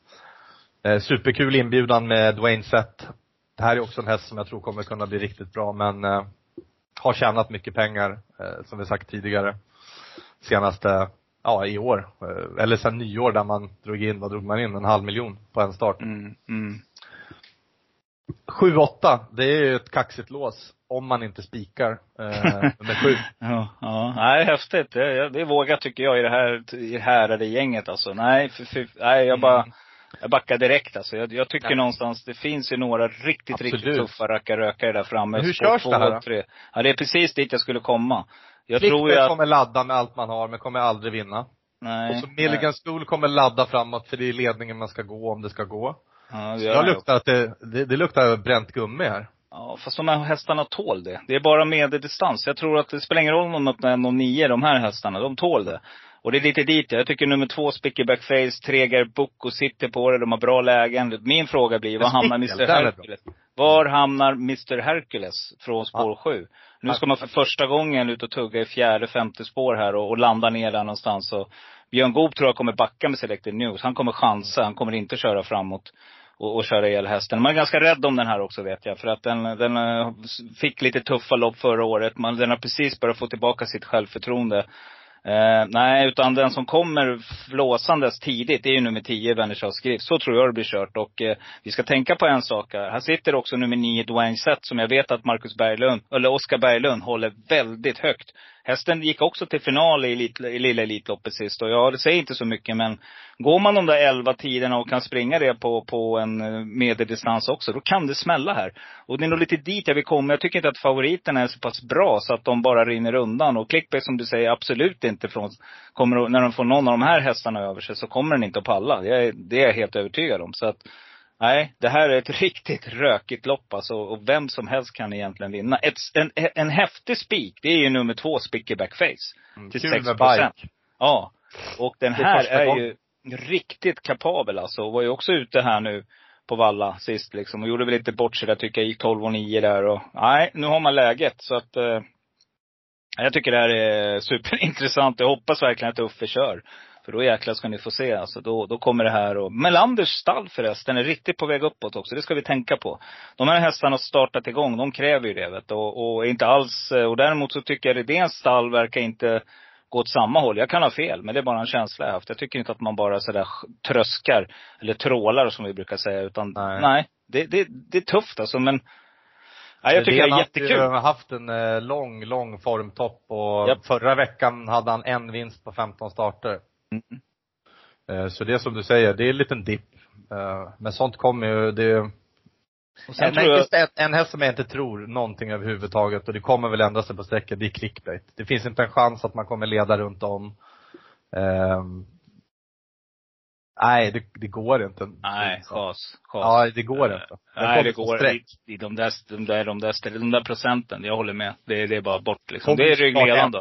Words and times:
Eh, 0.82 0.98
superkul 1.00 1.54
inbjudan 1.54 2.06
med 2.06 2.36
Dwayne 2.36 2.62
Sett. 2.62 3.08
Det 3.56 3.62
här 3.62 3.76
är 3.76 3.80
också 3.80 4.00
en 4.00 4.06
häst 4.06 4.28
som 4.28 4.38
jag 4.38 4.46
tror 4.46 4.60
kommer 4.60 4.82
kunna 4.82 5.06
bli 5.06 5.18
riktigt 5.18 5.52
bra 5.52 5.72
men 5.72 6.04
eh, 6.04 6.24
har 7.00 7.12
tjänat 7.12 7.50
mycket 7.50 7.74
pengar, 7.74 8.18
eh, 8.38 8.64
som 8.64 8.78
vi 8.78 8.86
sagt 8.86 9.08
tidigare. 9.10 9.56
Senaste, 10.40 11.08
ja 11.44 11.66
i 11.66 11.78
år. 11.78 12.08
Eh, 12.22 12.62
eller 12.62 12.76
sen 12.76 12.98
nyår 12.98 13.32
där 13.32 13.44
man 13.44 13.70
drog 13.84 14.02
in, 14.02 14.20
vad 14.20 14.30
drog 14.30 14.44
man 14.44 14.60
in? 14.60 14.76
En 14.76 14.84
halv 14.84 15.04
miljon 15.04 15.38
på 15.52 15.60
en 15.60 15.72
start. 15.72 16.00
Mm, 16.02 16.34
mm. 16.48 16.78
7-8, 18.60 19.18
det 19.32 19.44
är 19.44 19.64
ju 19.64 19.76
ett 19.76 19.90
kaxigt 19.90 20.30
lås. 20.30 20.70
Om 20.88 21.06
man 21.06 21.22
inte 21.22 21.42
spikar 21.42 21.90
eh, 22.18 22.26
nummer 22.78 23.02
sju. 23.02 23.16
Ja, 23.38 23.68
ja. 23.80 24.12
Nej, 24.16 24.44
häftigt. 24.44 24.90
Det, 24.92 25.28
det 25.28 25.44
vågat 25.44 25.80
tycker 25.80 26.02
jag 26.02 26.18
i 26.18 26.22
det 26.22 26.30
här, 26.30 26.74
i 26.74 26.92
det 26.92 27.00
här 27.02 27.28
är 27.28 27.38
det 27.38 27.46
gänget 27.46 27.88
alltså. 27.88 28.14
Nej, 28.14 28.48
för, 28.48 28.64
för, 28.64 28.86
nej 29.00 29.26
jag 29.26 29.40
bara, 29.40 29.62
Mm. 29.62 29.72
jag 30.20 30.30
backar 30.30 30.58
direkt 30.58 30.96
alltså. 30.96 31.16
Jag, 31.16 31.32
jag 31.32 31.48
tycker 31.48 31.68
Nej. 31.68 31.76
någonstans, 31.76 32.24
det 32.24 32.34
finns 32.34 32.72
ju 32.72 32.76
några 32.76 33.08
riktigt, 33.08 33.54
Absolut. 33.54 33.72
riktigt 33.72 33.96
tuffa 33.96 34.26
rackarrökare 34.26 34.92
där 34.92 35.02
framme. 35.02 35.36
Men 35.36 35.46
hur 35.46 35.52
körs 35.52 35.84
det 35.84 35.98
här 35.98 36.10
då? 36.10 36.42
Ja, 36.74 36.82
det 36.82 36.90
är 36.90 36.94
precis 36.94 37.34
dit 37.34 37.52
jag 37.52 37.60
skulle 37.60 37.80
komma. 37.80 38.26
Jag 38.66 38.80
tror 38.80 39.10
ju 39.10 39.18
att, 39.18 39.28
kommer 39.28 39.46
ladda 39.46 39.84
med 39.84 39.96
allt 39.96 40.16
man 40.16 40.28
har, 40.28 40.48
men 40.48 40.58
kommer 40.58 40.80
aldrig 40.80 41.12
vinna. 41.12 41.46
nej. 41.80 42.10
och 42.10 42.16
så 42.16 42.26
Milligan 42.26 42.72
School 42.84 43.04
kommer 43.04 43.28
ladda 43.28 43.66
framåt, 43.66 44.08
för 44.08 44.16
det 44.16 44.28
är 44.28 44.32
ledningen 44.32 44.78
man 44.78 44.88
ska 44.88 45.02
gå 45.02 45.32
om 45.32 45.42
det 45.42 45.50
ska 45.50 45.64
gå. 45.64 45.96
Ja, 46.32 46.56
det 46.56 46.64
jag 46.64 46.86
luktar 46.86 47.16
att 47.16 47.24
det, 47.24 47.54
det, 47.72 47.84
det 47.84 47.96
luktar 47.96 48.36
bränt 48.36 48.72
gummi 48.72 49.04
här. 49.04 49.28
Ja, 49.50 49.76
fast 49.84 49.96
de 49.96 50.08
här 50.08 50.18
hästarna 50.18 50.64
tål 50.64 51.04
det. 51.04 51.20
Det 51.28 51.34
är 51.34 51.40
bara 51.40 51.64
medeldistans. 51.64 52.46
Jag 52.46 52.56
tror 52.56 52.78
att 52.78 52.88
det 52.88 53.00
spelar 53.00 53.22
ingen 53.22 53.34
roll 53.34 53.46
om 53.46 53.52
de 53.52 53.68
öppnar 53.68 53.96
1,09, 53.96 54.48
de 54.48 54.62
här 54.62 54.78
hästarna. 54.80 55.20
De 55.20 55.36
tål 55.36 55.64
det. 55.64 55.80
Och 56.22 56.32
det 56.32 56.38
är 56.38 56.42
lite 56.42 56.62
dit 56.62 56.92
jag 56.92 57.06
tycker 57.06 57.26
nummer 57.26 57.46
två, 57.46 57.70
Spickerback 57.70 58.22
Face, 58.22 58.66
Tregar 58.66 59.04
Boko 59.04 59.50
sitter 59.50 59.88
på 59.88 60.10
det. 60.10 60.18
De 60.18 60.32
har 60.32 60.38
bra 60.38 60.60
lägen. 60.60 61.18
Min 61.22 61.46
fråga 61.46 61.78
blir, 61.78 61.98
var 61.98 62.06
Men 62.06 62.10
hamnar 62.10 62.36
Mr. 62.36 62.66
Hercules? 62.66 63.20
Var 63.56 63.86
hamnar 63.86 64.32
Mr 64.32 64.78
Hercules 64.78 65.52
från 65.60 65.86
spår 65.86 66.16
sju? 66.16 66.46
Nu 66.80 66.94
ska 66.94 67.06
man 67.06 67.16
för 67.16 67.26
första 67.26 67.66
gången 67.66 68.10
ut 68.10 68.22
och 68.22 68.30
tugga 68.30 68.60
i 68.60 68.64
fjärde, 68.64 69.06
femte 69.06 69.44
spår 69.44 69.74
här 69.74 69.94
och, 69.94 70.08
och 70.08 70.18
landa 70.18 70.50
ner 70.50 70.72
där 70.72 70.84
någonstans. 70.84 71.32
Och 71.32 71.48
Björn 71.90 72.12
Goop 72.12 72.34
tror 72.34 72.48
jag 72.48 72.56
kommer 72.56 72.72
backa 72.72 73.08
med 73.08 73.18
Selected 73.18 73.54
News. 73.54 73.82
Han 73.82 73.94
kommer 73.94 74.12
chansa. 74.12 74.64
Han 74.64 74.74
kommer 74.74 74.92
inte 74.92 75.16
köra 75.16 75.42
framåt 75.42 75.92
och, 76.38 76.56
och 76.56 76.64
köra 76.64 76.88
ihjäl 76.88 77.06
hästen. 77.06 77.42
Man 77.42 77.52
är 77.52 77.56
ganska 77.56 77.80
rädd 77.80 78.04
om 78.04 78.16
den 78.16 78.26
här 78.26 78.40
också 78.40 78.62
vet 78.62 78.86
jag. 78.86 78.98
För 78.98 79.08
att 79.08 79.22
den, 79.22 79.42
den 79.42 79.76
eh, 79.76 80.12
fick 80.60 80.82
lite 80.82 81.00
tuffa 81.00 81.36
lopp 81.36 81.56
förra 81.56 81.84
året. 81.84 82.18
Man, 82.18 82.36
den 82.36 82.50
har 82.50 82.56
precis 82.56 83.00
börjat 83.00 83.18
få 83.18 83.26
tillbaka 83.26 83.66
sitt 83.66 83.84
självförtroende. 83.84 84.66
Eh, 85.28 85.66
nej, 85.68 86.08
utan 86.08 86.34
den 86.34 86.50
som 86.50 86.66
kommer 86.66 87.18
flåsandes 87.48 88.20
tidigt, 88.20 88.62
det 88.62 88.68
är 88.68 88.74
ju 88.74 88.80
nummer 88.80 89.00
10, 89.00 89.34
Wennershals 89.34 89.76
Skrift. 89.76 90.04
Så 90.04 90.18
tror 90.18 90.36
jag 90.36 90.48
det 90.48 90.52
blir 90.52 90.64
kört. 90.64 90.96
Och 90.96 91.22
eh, 91.22 91.36
vi 91.62 91.70
ska 91.70 91.82
tänka 91.82 92.16
på 92.16 92.26
en 92.26 92.42
sak 92.42 92.72
här. 92.72 92.90
Här 92.90 93.00
sitter 93.00 93.34
också 93.34 93.56
nummer 93.56 93.76
9, 93.76 94.02
Dwayne 94.02 94.36
Sett, 94.36 94.66
som 94.66 94.78
jag 94.78 94.88
vet 94.88 95.10
att 95.10 95.24
Marcus 95.24 95.56
Berglund, 95.56 96.02
eller 96.10 96.32
Oskar 96.32 96.58
Berglund, 96.58 97.02
håller 97.02 97.32
väldigt 97.48 97.98
högt. 97.98 98.32
Hästen 98.66 99.02
gick 99.02 99.22
också 99.22 99.46
till 99.46 99.60
final 99.60 100.04
i, 100.04 100.12
elit, 100.12 100.40
i 100.40 100.58
lilla 100.58 100.82
Elitloppet 100.82 101.34
sist. 101.34 101.62
Och 101.62 101.70
ja, 101.70 101.90
det 101.90 101.98
säger 101.98 102.18
inte 102.18 102.34
så 102.34 102.44
mycket, 102.44 102.76
men 102.76 102.98
går 103.38 103.58
man 103.58 103.74
de 103.74 103.86
där 103.86 104.08
11 104.08 104.34
tiderna 104.34 104.78
och 104.78 104.88
kan 104.88 105.00
springa 105.00 105.38
det 105.38 105.54
på, 105.54 105.84
på 105.84 106.18
en 106.18 106.40
eh, 106.40 106.64
medeldistans 106.64 107.48
också, 107.48 107.72
då 107.72 107.80
kan 107.80 108.06
det 108.06 108.14
smälla 108.14 108.54
här. 108.54 108.72
Och 109.06 109.18
det 109.18 109.24
är 109.24 109.28
nog 109.28 109.38
lite 109.38 109.56
dit 109.56 109.88
jag 109.88 109.94
vill 109.94 110.04
komma. 110.04 110.32
Jag 110.32 110.40
tycker 110.40 110.58
inte 110.58 110.68
att 110.68 110.78
favoriterna 110.78 111.40
är 111.40 111.46
så 111.46 111.58
pass 111.58 111.82
bra 111.82 112.18
så 112.20 112.34
att 112.34 112.44
de 112.44 112.62
bara 112.62 112.84
rinner 112.84 113.14
undan. 113.14 113.56
Och 113.56 113.70
Clickbait 113.70 114.04
som 114.04 114.16
du 114.16 114.24
säger, 114.24 114.50
absolut 114.50 115.04
inte 115.04 115.28
från, 115.28 115.50
kommer, 115.92 116.24
att- 116.24 116.30
när 116.30 116.40
de 116.40 116.52
får 116.52 116.64
någon 116.64 116.88
av 116.88 116.92
de 116.98 117.02
här 117.02 117.20
hästarna 117.20 117.60
över 117.60 117.80
sig 117.80 117.96
så 117.96 118.06
kommer 118.06 118.36
den 118.36 118.44
inte 118.44 118.58
att 118.58 118.64
palla. 118.64 119.00
Det 119.00 119.08
är, 119.16 119.32
det 119.32 119.62
är 119.62 119.66
jag 119.66 119.74
helt 119.74 119.96
övertygad 119.96 120.40
om. 120.40 120.52
Så 120.52 120.66
att, 120.66 120.76
nej, 121.40 121.74
det 121.80 121.88
här 121.88 122.08
är 122.08 122.18
ett 122.18 122.30
riktigt 122.40 122.88
rökigt 122.88 123.46
lopp 123.46 123.74
alltså. 123.74 123.94
Och 123.94 124.28
vem 124.28 124.48
som 124.48 124.68
helst 124.68 124.96
kan 124.96 125.12
egentligen 125.12 125.52
vinna. 125.52 125.76
Ett, 125.76 125.94
en, 126.14 126.30
en 126.54 126.70
häftig 126.70 127.18
spik, 127.18 127.58
det 127.62 127.68
är 127.68 127.78
ju 127.78 127.90
nummer 127.90 128.14
två, 128.14 128.38
Spickerback 128.38 128.96
Face. 128.96 129.70
Till 129.70 129.80
Kul 129.80 129.90
6 129.90 130.06
med 130.06 130.16
bike. 130.16 130.52
Ja. 130.98 131.32
Och 131.78 131.96
den 132.00 132.12
är 132.12 132.24
här 132.24 132.44
är 132.44 132.76
ju 132.76 132.96
riktigt 133.32 134.02
kapabel 134.02 134.58
alltså. 134.58 134.82
Och 134.82 134.92
var 134.92 135.02
ju 135.02 135.08
också 135.08 135.32
ute 135.32 135.60
här 135.60 135.80
nu 135.80 136.04
på 136.46 136.56
Valla 136.56 136.98
sist 136.98 137.34
liksom. 137.34 137.62
Och 137.62 137.68
gjorde 137.68 137.84
väl 137.84 137.94
lite 137.94 138.12
bort 138.12 138.36
sig 138.36 138.46
där 138.46 138.54
tycker 138.54 138.80
jag. 138.80 138.88
Gick 138.88 138.98
12 138.98 139.24
och 139.24 139.32
9 139.32 139.60
där 139.60 139.86
och, 139.86 140.00
nej, 140.14 140.50
nu 140.54 140.66
har 140.66 140.80
man 140.80 140.94
läget. 140.94 141.34
Så 141.36 141.56
att, 141.56 141.76
eh, 141.76 142.00
jag 143.18 143.32
tycker 143.32 143.50
det 143.50 143.58
här 143.58 143.68
är 143.68 144.20
superintressant. 144.20 145.20
Jag 145.20 145.28
hoppas 145.28 145.62
verkligen 145.62 145.92
att 145.92 145.98
Uffe 145.98 146.26
kör. 146.26 146.62
För 147.04 147.12
då 147.12 147.22
jäklar 147.22 147.54
ska 147.54 147.68
ni 147.68 147.78
få 147.78 147.90
se 147.90 148.12
alltså. 148.12 148.40
Då, 148.40 148.66
då 148.66 148.78
kommer 148.78 149.04
det 149.04 149.10
här 149.10 149.36
och 149.36 149.52
Melanders 149.52 150.08
stall 150.08 150.48
förresten 150.48 150.96
är 150.96 151.04
riktigt 151.04 151.36
på 151.36 151.46
väg 151.46 151.62
uppåt 151.62 151.96
också. 151.96 152.14
Det 152.14 152.22
ska 152.22 152.34
vi 152.34 152.42
tänka 152.42 152.76
på. 152.76 152.98
De 153.36 153.48
här 153.48 153.60
hästarna 153.60 153.92
har 153.92 153.98
startat 153.98 154.46
igång. 154.46 154.76
De 154.76 154.92
kräver 154.92 155.28
ju 155.28 155.34
det 155.34 155.50
vet 155.50 155.70
och, 155.70 156.16
och 156.16 156.26
inte 156.26 156.46
alls, 156.46 156.92
och 157.08 157.16
däremot 157.16 157.52
så 157.52 157.62
tycker 157.62 157.88
jag 157.88 157.96
Redéns 157.96 158.32
stall 158.32 158.70
verkar 158.70 159.00
inte 159.00 159.42
gå 159.88 159.98
åt 159.98 160.08
samma 160.08 160.40
håll. 160.40 160.58
Jag 160.58 160.70
kan 160.70 160.82
ha 160.82 160.90
fel, 160.90 161.22
men 161.22 161.34
det 161.34 161.40
är 161.40 161.42
bara 161.42 161.60
en 161.60 161.66
känsla 161.66 162.06
jag 162.06 162.12
haft. 162.12 162.28
Jag 162.28 162.38
tycker 162.38 162.58
inte 162.58 162.72
att 162.72 162.80
man 162.80 162.96
bara 162.96 163.20
sådär 163.20 163.46
tröskar, 163.88 164.54
eller 164.80 164.94
trålar 164.94 165.50
som 165.50 165.64
vi 165.64 165.72
brukar 165.72 165.96
säga. 165.96 166.20
Utan 166.20 166.52
Nej. 166.56 166.80
nej, 166.80 167.06
det, 167.28 167.46
det, 167.46 167.66
det 167.68 167.98
är 167.98 168.02
tufft 168.02 168.40
alltså. 168.40 168.58
Men 168.58 168.80
nej, 169.82 169.94
jag 169.94 170.04
tycker 170.04 170.18
det 170.18 170.28
är 170.28 170.30
har 170.30 170.38
jättekul. 170.38 170.70
ju 170.70 170.88
haft 170.88 171.32
en 171.32 171.48
eh, 171.48 171.80
lång, 171.80 172.24
lång 172.24 172.58
formtopp 172.58 173.24
och 173.28 173.68
Japp. 173.68 173.86
förra 173.86 174.14
veckan 174.14 174.68
hade 174.68 174.90
han 174.90 175.04
en 175.04 175.32
vinst 175.32 175.64
på 175.64 175.72
15 175.72 176.10
starter. 176.10 176.58
Mm. 177.10 178.22
Eh, 178.24 178.28
Så 178.28 178.44
det 178.44 178.54
är 178.54 178.58
som 178.58 178.74
du 178.74 178.82
säger, 178.82 179.14
det 179.14 179.24
är 179.24 179.30
en 179.30 179.36
liten 179.36 179.64
dipp. 179.64 179.94
Eh, 180.30 180.68
Men 180.78 180.92
sånt 180.92 181.16
kommer 181.16 181.46
ju, 181.46 181.72
det 181.72 182.10
Och 183.08 183.16
sen 183.16 183.28
en, 183.28 183.34
tror 183.34 183.46
jag, 183.46 183.58
just 183.58 183.74
en, 183.74 183.86
en 183.94 184.14
häst 184.14 184.30
som 184.30 184.40
jag 184.40 184.50
inte 184.50 184.64
tror 184.64 185.06
någonting 185.06 185.50
överhuvudtaget 185.50 186.28
och 186.28 186.34
det 186.34 186.40
kommer 186.40 186.68
väl 186.68 186.80
ändra 186.80 187.02
sig 187.02 187.16
på 187.16 187.24
sträcket, 187.24 187.58
det 187.58 187.66
är 187.66 187.70
clickbait. 187.70 188.22
Det 188.36 188.44
finns 188.44 188.66
inte 188.66 188.82
en 188.82 188.90
chans 188.90 189.24
att 189.24 189.34
man 189.34 189.46
kommer 189.46 189.66
leda 189.66 189.98
runt 189.98 190.22
om. 190.22 190.56
Ehm, 191.36 192.06
nej, 193.82 194.12
det, 194.12 194.22
det 194.40 194.46
går 194.46 194.82
inte. 194.84 195.06
nej, 195.22 195.62
chas. 195.64 195.96
Ja, 196.32 196.70
det 196.74 196.82
går 196.82 197.12
inte. 197.12 197.26
Den 197.54 197.64
Nej, 197.64 197.82
det 197.82 197.92
går 197.92 198.26
i, 198.26 198.44
i 198.66 198.76
de, 198.76 198.96
där, 198.96 199.12
de, 199.28 199.44
där, 199.44 199.64
de, 199.64 199.78
där, 199.78 200.18
de 200.18 200.30
där 200.30 200.44
procenten. 200.44 201.04
Jag 201.04 201.16
håller 201.16 201.32
med. 201.32 201.54
Det, 201.66 201.86
det 201.86 201.96
är 201.96 202.00
bara 202.00 202.20
bort 202.20 202.50
liksom. 202.50 202.76
Det 202.76 202.92
är 202.92 202.96
ryggledande. 202.96 203.58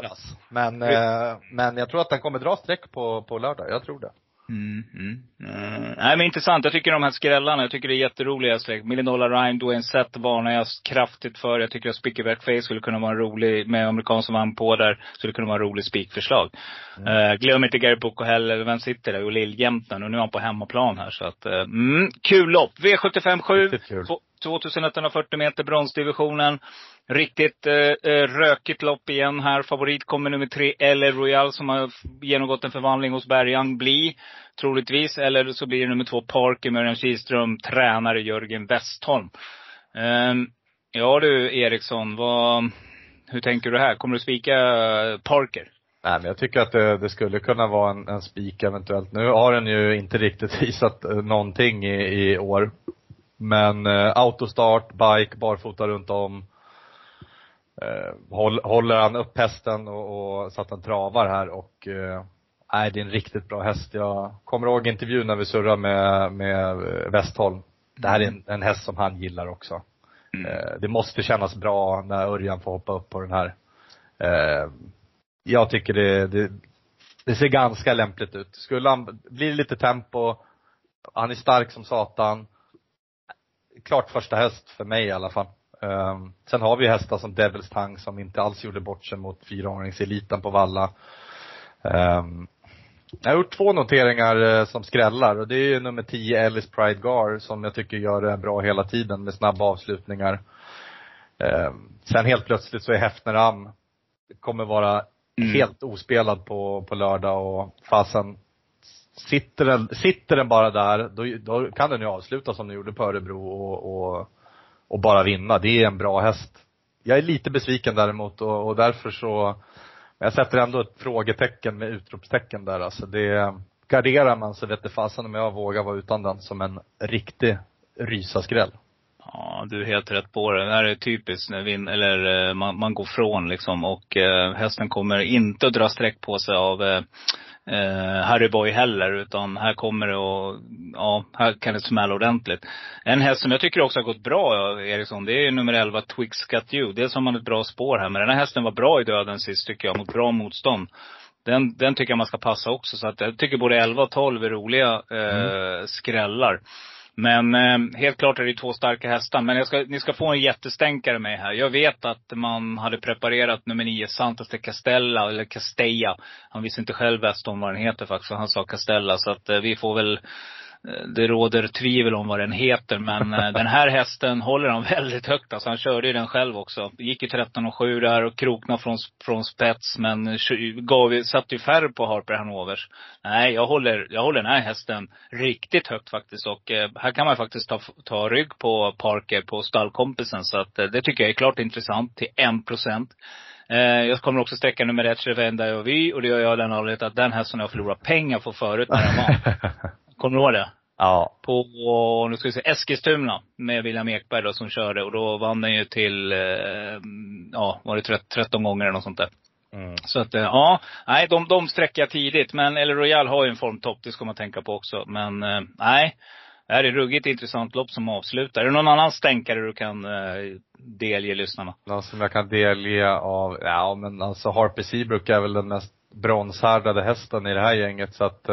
Men, 0.49 0.82
eh, 0.82 1.38
men 1.51 1.78
jag 1.78 1.89
tror 1.89 2.01
att 2.01 2.09
den 2.09 2.20
kommer 2.20 2.39
dra 2.39 2.55
streck 2.55 2.91
på, 2.91 3.24
på 3.24 3.38
lördag. 3.38 3.68
Jag 3.70 3.84
tror 3.84 3.99
det. 3.99 4.11
Mm, 4.50 4.84
mm. 4.94 5.24
Mm. 5.39 5.94
Nej 5.98 6.18
men 6.18 6.26
intressant. 6.26 6.64
Jag 6.66 6.74
tycker 6.74 6.91
de 6.91 7.04
här 7.04 7.12
skrällarna, 7.12 7.64
jag 7.64 7.72
tycker 7.72 7.88
det 7.88 7.96
är 7.96 7.98
jätteroliga 7.98 8.60
släkt. 8.60 8.86
Million 8.86 9.06
Dollar 9.06 9.30
Rhyme, 9.30 9.60
Dwayne 9.60 9.84
Sett 9.84 10.18
varnar 10.18 10.52
jag 10.52 10.66
kraftigt 10.89 11.38
för. 11.38 11.60
Jag 11.60 11.72
tycker 11.72 11.89
att 11.89 11.96
Spickerback 11.96 12.44
Face 12.44 12.62
skulle 12.62 12.80
kunna 12.80 13.00
vara 13.00 13.12
en 13.12 13.18
rolig, 13.18 13.68
med 13.68 13.88
amerikan 13.88 14.24
som 14.24 14.34
vann 14.34 14.56
på 14.56 14.76
där, 14.76 15.06
skulle 15.14 15.34
kunna 15.34 15.48
vara 15.48 15.56
en 15.56 15.70
rolig 15.70 15.86
spikförslag. 15.86 16.50
Eh, 16.98 17.34
glöm 17.39 17.64
inte 17.64 17.78
Gary 17.78 17.96
Boko 17.96 18.24
heller. 18.24 18.64
Vem 18.64 18.80
sitter 18.80 19.14
där? 19.14 19.24
Och 19.24 19.32
Lill-Jämten. 19.32 20.04
Och 20.04 20.12
nu 20.12 20.18
är 20.18 20.22
han 20.22 20.30
på 20.30 20.39
hemmaplan 20.39 20.98
här 20.98 21.10
så 21.10 21.26
att, 21.26 21.46
eh, 21.46 21.62
mm, 21.62 22.10
kul 22.22 22.50
lopp. 22.50 22.72
V75 22.80 23.39
7. 23.41 23.70
2140 24.44 25.38
meter 25.38 25.64
bronsdivisionen. 25.64 26.60
Riktigt 27.10 27.68
eh, 27.68 28.12
eh, 28.12 28.28
rökigt 28.28 28.82
lopp 28.82 29.10
igen 29.10 29.39
här. 29.39 29.62
Favorit 29.62 30.06
kommer 30.06 30.30
nummer 30.30 30.46
tre, 30.46 30.74
eller 30.80 31.12
Royal 31.12 31.54
som 31.54 31.70
har 31.70 31.89
genomgått 32.22 32.64
en 32.64 32.72
förvandling 32.72 33.12
hos 33.12 33.28
Bergan. 33.28 33.78
Bli, 33.78 34.16
troligtvis. 34.62 35.18
Eller 35.18 35.52
så 35.52 35.66
blir 35.66 35.82
det 35.82 35.89
nummer 35.89 36.06
två, 36.06 36.22
Parker 36.22 36.72
med 36.72 36.80
Örjan 36.80 36.96
Kihlström, 36.96 37.58
tränare 37.58 38.22
Jörgen 38.22 38.66
Westholm. 38.66 39.30
Eh, 39.96 40.34
ja 40.91 41.20
du 41.20 41.60
Eriksson, 41.60 42.16
vad, 42.16 42.72
hur 43.28 43.41
tänker 43.41 43.72
du 43.72 43.80
här? 43.80 43.96
Kommer 43.96 44.14
du 44.14 44.20
spika 44.20 44.54
eh, 44.54 45.18
Parker? 45.18 45.70
Nej 46.04 46.20
men 46.20 46.28
jag 46.28 46.38
tycker 46.38 46.60
att 46.60 46.72
det, 46.72 46.98
det 46.98 47.10
skulle 47.10 47.39
kunna 47.39 47.68
vara 47.68 47.91
en, 47.91 48.08
en 48.08 48.22
spik 48.22 48.64
eventuellt. 48.64 49.12
Nu 49.12 49.28
har 49.28 49.54
den 49.54 49.68
ju 49.68 49.96
inte 49.96 50.18
riktigt 50.18 50.62
visat 50.62 51.06
eh, 51.06 51.16
någonting 51.16 51.86
i, 51.86 52.32
i 52.32 52.38
år. 52.38 52.72
Men 53.44 53.86
eh, 53.86 54.12
autostart, 54.16 54.94
bike, 54.94 55.38
barfota 55.38 55.88
runt 55.88 56.10
om. 56.10 56.46
Eh, 57.82 58.14
håll, 58.30 58.60
håller 58.64 58.96
han 58.96 59.16
upp 59.16 59.38
hästen 59.38 59.88
och, 59.88 60.44
och 60.44 60.52
så 60.52 60.62
att 60.62 60.70
han 60.70 60.82
travar 60.82 61.28
här 61.28 61.50
och 61.50 61.88
eh, 61.88 62.24
Nej, 62.74 62.91
det 62.91 63.00
är 63.00 63.06
en 63.06 63.12
riktigt 63.12 63.48
bra 63.48 63.62
häst. 63.64 63.94
Jag 63.94 64.36
kommer 64.44 64.68
ihåg 64.68 64.88
intervjun 64.88 65.28
när 65.28 65.36
vi 65.36 65.46
surrade 65.46 65.78
med, 65.78 66.32
med 66.32 66.70
eh, 66.70 67.12
Westholm. 67.12 67.64
Det 67.96 68.08
här 68.08 68.20
är 68.20 68.28
en, 68.28 68.44
en 68.48 68.62
häst 68.62 68.84
som 68.84 68.98
han 68.98 69.22
gillar 69.22 69.48
också. 69.48 69.82
Eh, 70.48 70.80
det 70.80 70.88
måste 70.88 71.24
kännas 71.24 71.56
bra 71.56 72.02
när 72.02 72.28
Örjan 72.28 72.60
får 72.60 72.72
hoppa 72.72 72.94
upp 72.94 73.10
på 73.10 73.22
den 73.22 73.32
här. 73.32 73.56
Eh, 74.18 74.72
jag 75.44 75.70
tycker 75.70 75.94
det, 75.94 76.28
det, 76.28 76.52
det 77.26 77.36
ser 77.36 77.48
ganska 77.48 77.94
lämpligt 77.94 78.36
ut. 78.36 78.56
Skulle 78.56 78.89
han, 78.89 79.20
blir 79.24 79.50
det 79.50 79.56
lite 79.56 79.76
tempo, 79.76 80.36
han 81.14 81.32
är 81.32 81.36
stark 81.36 81.72
som 81.72 81.84
satan. 81.84 82.48
Klart 83.84 84.10
första 84.10 84.36
häst 84.36 84.70
för 84.70 84.86
mig 84.86 85.06
i 85.06 85.12
alla 85.12 85.30
fall. 85.30 85.48
Um, 85.82 86.34
sen 86.50 86.62
har 86.62 86.78
vi 86.78 86.88
hästar 86.88 87.18
som 87.18 87.36
Devils 87.36 87.70
Tang 87.70 87.98
som 87.98 88.20
inte 88.20 88.42
alls 88.42 88.64
gjorde 88.64 88.80
bort 88.80 89.06
sig 89.06 89.18
mot 89.18 89.46
fyraåringseliten 89.46 90.42
på 90.42 90.50
Valla. 90.50 90.90
Um, 91.82 92.48
jag 93.22 93.32
har 93.32 93.38
gjort 93.38 93.58
två 93.58 93.74
noteringar 93.74 94.36
eh, 94.36 94.66
som 94.66 94.84
skrällar 94.84 95.40
och 95.40 95.48
det 95.48 95.56
är 95.56 95.70
ju 95.70 95.80
nummer 95.80 96.04
10 96.04 96.46
Ellis 96.46 96.72
Pride 96.72 97.00
Gar 97.00 97.40
som 97.40 97.64
jag 97.64 97.74
tycker 97.74 97.98
gör 97.98 98.22
det 98.22 98.38
bra 98.38 98.62
hela 98.62 98.84
tiden 98.84 99.24
med 99.24 99.34
snabba 99.34 99.66
avslutningar. 99.66 100.42
Um, 101.38 101.90
sen 102.04 102.26
helt 102.26 102.46
plötsligt 102.46 102.84
så 102.84 102.92
är 102.92 102.98
Hefner 102.98 103.34
Am, 103.34 103.70
kommer 104.40 104.66
vara 104.66 105.06
mm. 105.38 105.54
helt 105.54 105.84
ospelad 105.84 106.46
på, 106.46 106.82
på 106.82 106.96
lördag 106.96 107.46
och 107.46 107.76
fasen 107.90 108.38
sitter 109.16 109.66
den, 109.66 109.88
sitter 109.88 110.36
den 110.36 110.47
bara 110.47 110.72
där, 110.72 111.09
då, 111.09 111.24
då 111.39 111.72
kan 111.72 111.89
den 111.89 112.01
ju 112.01 112.07
avsluta 112.07 112.53
som 112.53 112.68
den 112.68 112.76
gjorde 112.76 112.93
på 112.93 113.03
Örebro 113.03 113.47
och, 113.47 113.95
och, 113.95 114.30
och 114.88 114.99
bara 114.99 115.24
vinna. 115.24 115.59
Det 115.59 115.84
är 115.84 115.88
en 115.88 115.97
bra 115.97 116.22
häst. 116.22 116.66
Jag 117.03 117.18
är 117.18 117.22
lite 117.22 117.49
besviken 117.49 117.95
däremot 117.95 118.41
och, 118.41 118.68
och 118.68 118.76
därför 118.76 119.11
så, 119.11 119.55
jag 120.20 120.34
sätter 120.34 120.57
ändå 120.57 120.82
ett 120.82 120.95
frågetecken 120.97 121.78
med 121.78 121.89
utropstecken 121.89 122.66
där 122.66 122.80
alltså. 122.80 123.05
Det, 123.05 123.53
garderar 123.93 124.36
man 124.36 124.53
så 124.53 124.66
vet 124.66 124.84
det 124.84 124.89
fasen 124.89 125.26
om 125.26 125.34
jag 125.34 125.51
vågar 125.51 125.84
vara 125.84 125.97
utan 125.97 126.24
den 126.24 126.41
som 126.41 126.61
en 126.61 126.80
riktig 127.01 127.57
rysaskräll. 127.99 128.72
Ja, 129.26 129.66
du 129.70 129.82
är 129.82 129.86
helt 129.86 130.11
rätt 130.11 130.32
på 130.32 130.51
det. 130.51 130.66
Det 130.66 130.72
här 130.72 130.84
är 130.84 130.95
typiskt 130.95 131.49
när 131.49 131.61
vin, 131.61 131.88
eller 131.88 132.47
eh, 132.47 132.53
man, 132.53 132.80
man 132.80 132.93
går 132.93 133.05
från 133.05 133.49
liksom 133.49 133.86
och 133.86 134.18
eh, 134.18 134.53
hästen 134.53 134.89
kommer 134.89 135.20
inte 135.20 135.68
att 135.68 135.74
dra 135.74 135.89
streck 135.89 136.22
på 136.22 136.39
sig 136.39 136.55
av 136.55 136.84
eh, 136.84 137.01
eh, 137.70 138.26
Harry 138.26 138.49
Boy 138.49 138.72
heller. 138.72 139.14
Utan 139.14 139.57
här 139.57 139.74
kommer 139.74 140.07
det 140.07 140.16
och, 140.16 140.55
ja, 140.93 141.26
här 141.34 141.53
kan 141.53 141.74
det 141.74 141.80
smälla 141.80 142.14
ordentligt. 142.14 142.66
En 143.05 143.22
häst 143.22 143.41
som 143.41 143.51
jag 143.51 143.61
tycker 143.61 143.82
också 143.82 143.99
har 143.99 144.03
gått 144.03 144.24
bra, 144.24 144.82
Eriksson, 144.82 145.26
det 145.26 145.47
är 145.47 145.51
nummer 145.51 145.74
11, 145.74 146.01
Twix 146.01 146.45
Got 146.45 146.74
You. 146.74 146.93
Dels 146.93 147.14
har 147.14 147.22
man 147.22 147.36
ett 147.36 147.45
bra 147.45 147.64
spår 147.64 147.97
här, 147.97 148.09
men 148.09 148.20
den 148.20 148.30
här 148.30 148.38
hästen 148.38 148.64
var 148.64 148.72
bra 148.72 149.01
i 149.01 149.03
döden 149.03 149.39
sist 149.39 149.68
tycker 149.68 149.88
jag, 149.88 149.97
mot 149.97 150.14
bra 150.14 150.32
motstånd. 150.32 150.89
Den, 151.45 151.78
den 151.78 151.95
tycker 151.95 152.11
jag 152.11 152.18
man 152.18 152.28
ska 152.28 152.38
passa 152.38 152.72
också. 152.72 152.97
Så 152.97 153.07
att 153.07 153.22
jag 153.22 153.38
tycker 153.38 153.57
både 153.57 153.78
11 153.78 154.03
och 154.03 154.11
12 154.11 154.43
är 154.43 154.49
roliga 154.49 155.01
eh, 155.11 155.36
mm. 155.36 155.88
skrällar. 155.88 156.59
Men 157.16 157.55
eh, 157.55 157.99
helt 157.99 158.18
klart 158.18 158.39
är 158.39 158.43
det 158.43 158.53
två 158.53 158.74
starka 158.74 159.09
hästar. 159.09 159.41
Men 159.41 159.66
ska, 159.66 159.86
ni 159.88 159.99
ska 159.99 160.14
få 160.14 160.34
en 160.34 160.41
jättestänkare 160.41 161.20
med 161.20 161.39
här. 161.39 161.53
Jag 161.53 161.70
vet 161.70 162.05
att 162.05 162.34
man 162.36 162.78
hade 162.78 162.97
preparerat 162.97 163.66
nummer 163.66 163.84
nio, 163.84 164.07
Santos 164.07 164.49
de 164.49 164.57
Castella, 164.57 165.30
eller 165.30 165.45
Castella. 165.45 166.18
Han 166.49 166.64
visste 166.64 166.82
inte 166.82 166.93
själv 166.93 167.22
bäst 167.22 167.47
om 167.47 167.59
vad 167.59 167.74
den 167.74 167.82
heter 167.82 168.05
faktiskt. 168.05 168.32
Han 168.32 168.47
sa 168.47 168.64
Castella. 168.66 169.18
Så 169.18 169.32
att 169.32 169.49
eh, 169.49 169.59
vi 169.59 169.76
får 169.76 169.95
väl 169.95 170.20
Eh, 170.88 171.08
det 171.08 171.28
råder 171.28 171.68
tvivel 171.68 172.16
om 172.16 172.28
vad 172.28 172.40
den 172.40 172.52
heter, 172.52 173.00
men 173.00 173.34
eh, 173.34 173.52
den 173.52 173.68
här 173.68 173.88
hästen 173.88 174.42
håller 174.42 174.70
han 174.70 174.84
väldigt 174.90 175.28
högt. 175.28 175.54
Alltså 175.54 175.70
han 175.70 175.78
körde 175.78 176.08
ju 176.08 176.14
den 176.14 176.28
själv 176.28 176.58
också. 176.58 176.92
Gick 176.98 177.24
ju 177.24 177.30
13 177.30 177.66
och 177.66 177.76
7 177.76 178.00
där 178.00 178.24
och 178.24 178.36
krokna 178.36 178.78
från, 178.78 178.98
från 179.26 179.44
spets, 179.44 179.98
men 179.98 180.28
eh, 180.28 180.38
gav, 180.76 181.24
satte 181.24 181.56
ju 181.56 181.60
färre 181.60 181.90
på 181.90 182.06
Harper 182.06 182.34
Hanovers. 182.34 182.90
Nej, 183.24 183.54
jag 183.54 183.68
håller, 183.68 184.08
jag 184.10 184.22
håller 184.22 184.44
den 184.44 184.52
här 184.52 184.62
hästen 184.62 185.08
riktigt 185.32 185.88
högt 185.88 186.10
faktiskt. 186.10 186.48
Och 186.48 186.72
eh, 186.72 186.90
här 186.96 187.12
kan 187.12 187.26
man 187.26 187.36
faktiskt 187.36 187.70
ta, 187.70 187.80
ta 188.06 188.30
rygg 188.30 188.58
på 188.60 188.96
Parker 188.98 189.42
på 189.42 189.62
stallkompisen. 189.62 190.44
Så 190.44 190.58
att 190.58 190.76
det 190.76 191.02
tycker 191.02 191.24
jag 191.24 191.30
är 191.30 191.34
klart 191.34 191.60
intressant 191.60 192.16
till 192.16 192.28
1 192.36 192.66
procent. 192.66 193.10
Jag 194.08 194.20
kommer 194.20 194.42
också 194.42 194.56
sträcka 194.56 194.86
nummer 194.86 195.04
ett, 195.04 195.28
Revenda 195.28 195.76
och 195.76 195.88
vi. 195.88 196.14
Och 196.14 196.22
det 196.22 196.28
gör 196.28 196.40
jag 196.40 196.52
av 196.52 196.58
den 196.58 196.72
anledningen 196.72 197.08
att 197.08 197.16
den 197.16 197.32
hästen 197.32 197.60
har 197.60 197.68
förlorat 197.68 198.04
pengar 198.04 198.40
på 198.40 198.54
förut 198.54 198.90
när 198.90 199.02
den 199.02 199.16
vann. 199.18 199.70
Kommer 200.18 200.38
du 200.38 200.43
ihåg 200.43 200.53
det? 200.53 200.70
Ja. 200.97 201.39
På, 201.41 202.28
nu 202.30 202.38
ska 202.38 202.47
vi 202.47 202.51
se, 202.51 202.61
Eskilstuna 202.66 203.41
med 203.57 203.84
William 203.84 204.09
Ekberg 204.09 204.41
då 204.41 204.53
som 204.53 204.70
körde. 204.70 205.03
Och 205.03 205.11
då 205.11 205.38
vann 205.38 205.61
den 205.61 205.74
ju 205.74 205.86
till, 205.86 206.32
eh, 206.32 206.39
ja, 207.51 207.82
var 207.84 207.95
det 207.95 208.20
13 208.34 208.64
gånger 208.64 208.86
eller 208.86 208.93
något 208.93 209.03
sånt 209.03 209.18
där. 209.18 209.30
Mm. 209.74 209.95
Så 209.97 210.20
att, 210.20 210.34
eh, 210.34 210.41
ja, 210.41 210.80
nej 211.07 211.28
de, 211.30 211.47
de 211.47 211.68
sträcker 211.68 212.01
jag 212.01 212.09
tidigt. 212.09 212.53
Men 212.53 212.78
El 212.78 212.89
Royal 212.89 213.28
har 213.28 213.43
ju 213.43 213.49
en 213.49 213.55
formtopp, 213.55 213.97
det 214.03 214.11
ska 214.11 214.26
man 214.26 214.36
tänka 214.36 214.61
på 214.61 214.74
också. 214.74 215.03
Men 215.07 215.43
eh, 215.43 215.61
nej, 215.78 216.16
det 216.68 216.74
här 216.74 216.84
är 216.84 216.91
ruggigt 216.91 217.26
intressant 217.26 217.76
lopp 217.76 217.89
som 217.89 218.09
avslutar. 218.09 218.61
Är 218.61 218.66
det 218.66 218.72
någon 218.72 218.88
annan 218.88 219.11
stänkare 219.11 219.61
du 219.61 219.74
kan 219.74 220.05
delge 220.78 221.36
lyssnarna? 221.36 221.74
Någon 221.86 222.03
som 222.03 222.22
jag 222.22 222.32
kan 222.32 222.49
delge 222.49 223.09
av, 223.18 223.57
ja 223.61 223.95
men 223.95 224.22
alltså 224.22 224.49
Harper 224.49 224.84
Seabrook 224.84 225.30
är 225.30 225.41
väl 225.41 225.53
den 225.53 225.68
mest 225.68 225.93
bronshärdade 226.16 227.03
hästen 227.03 227.47
i 227.47 227.53
det 227.53 227.61
här 227.61 227.74
gänget 227.74 228.14
så 228.14 228.26
att 228.26 228.49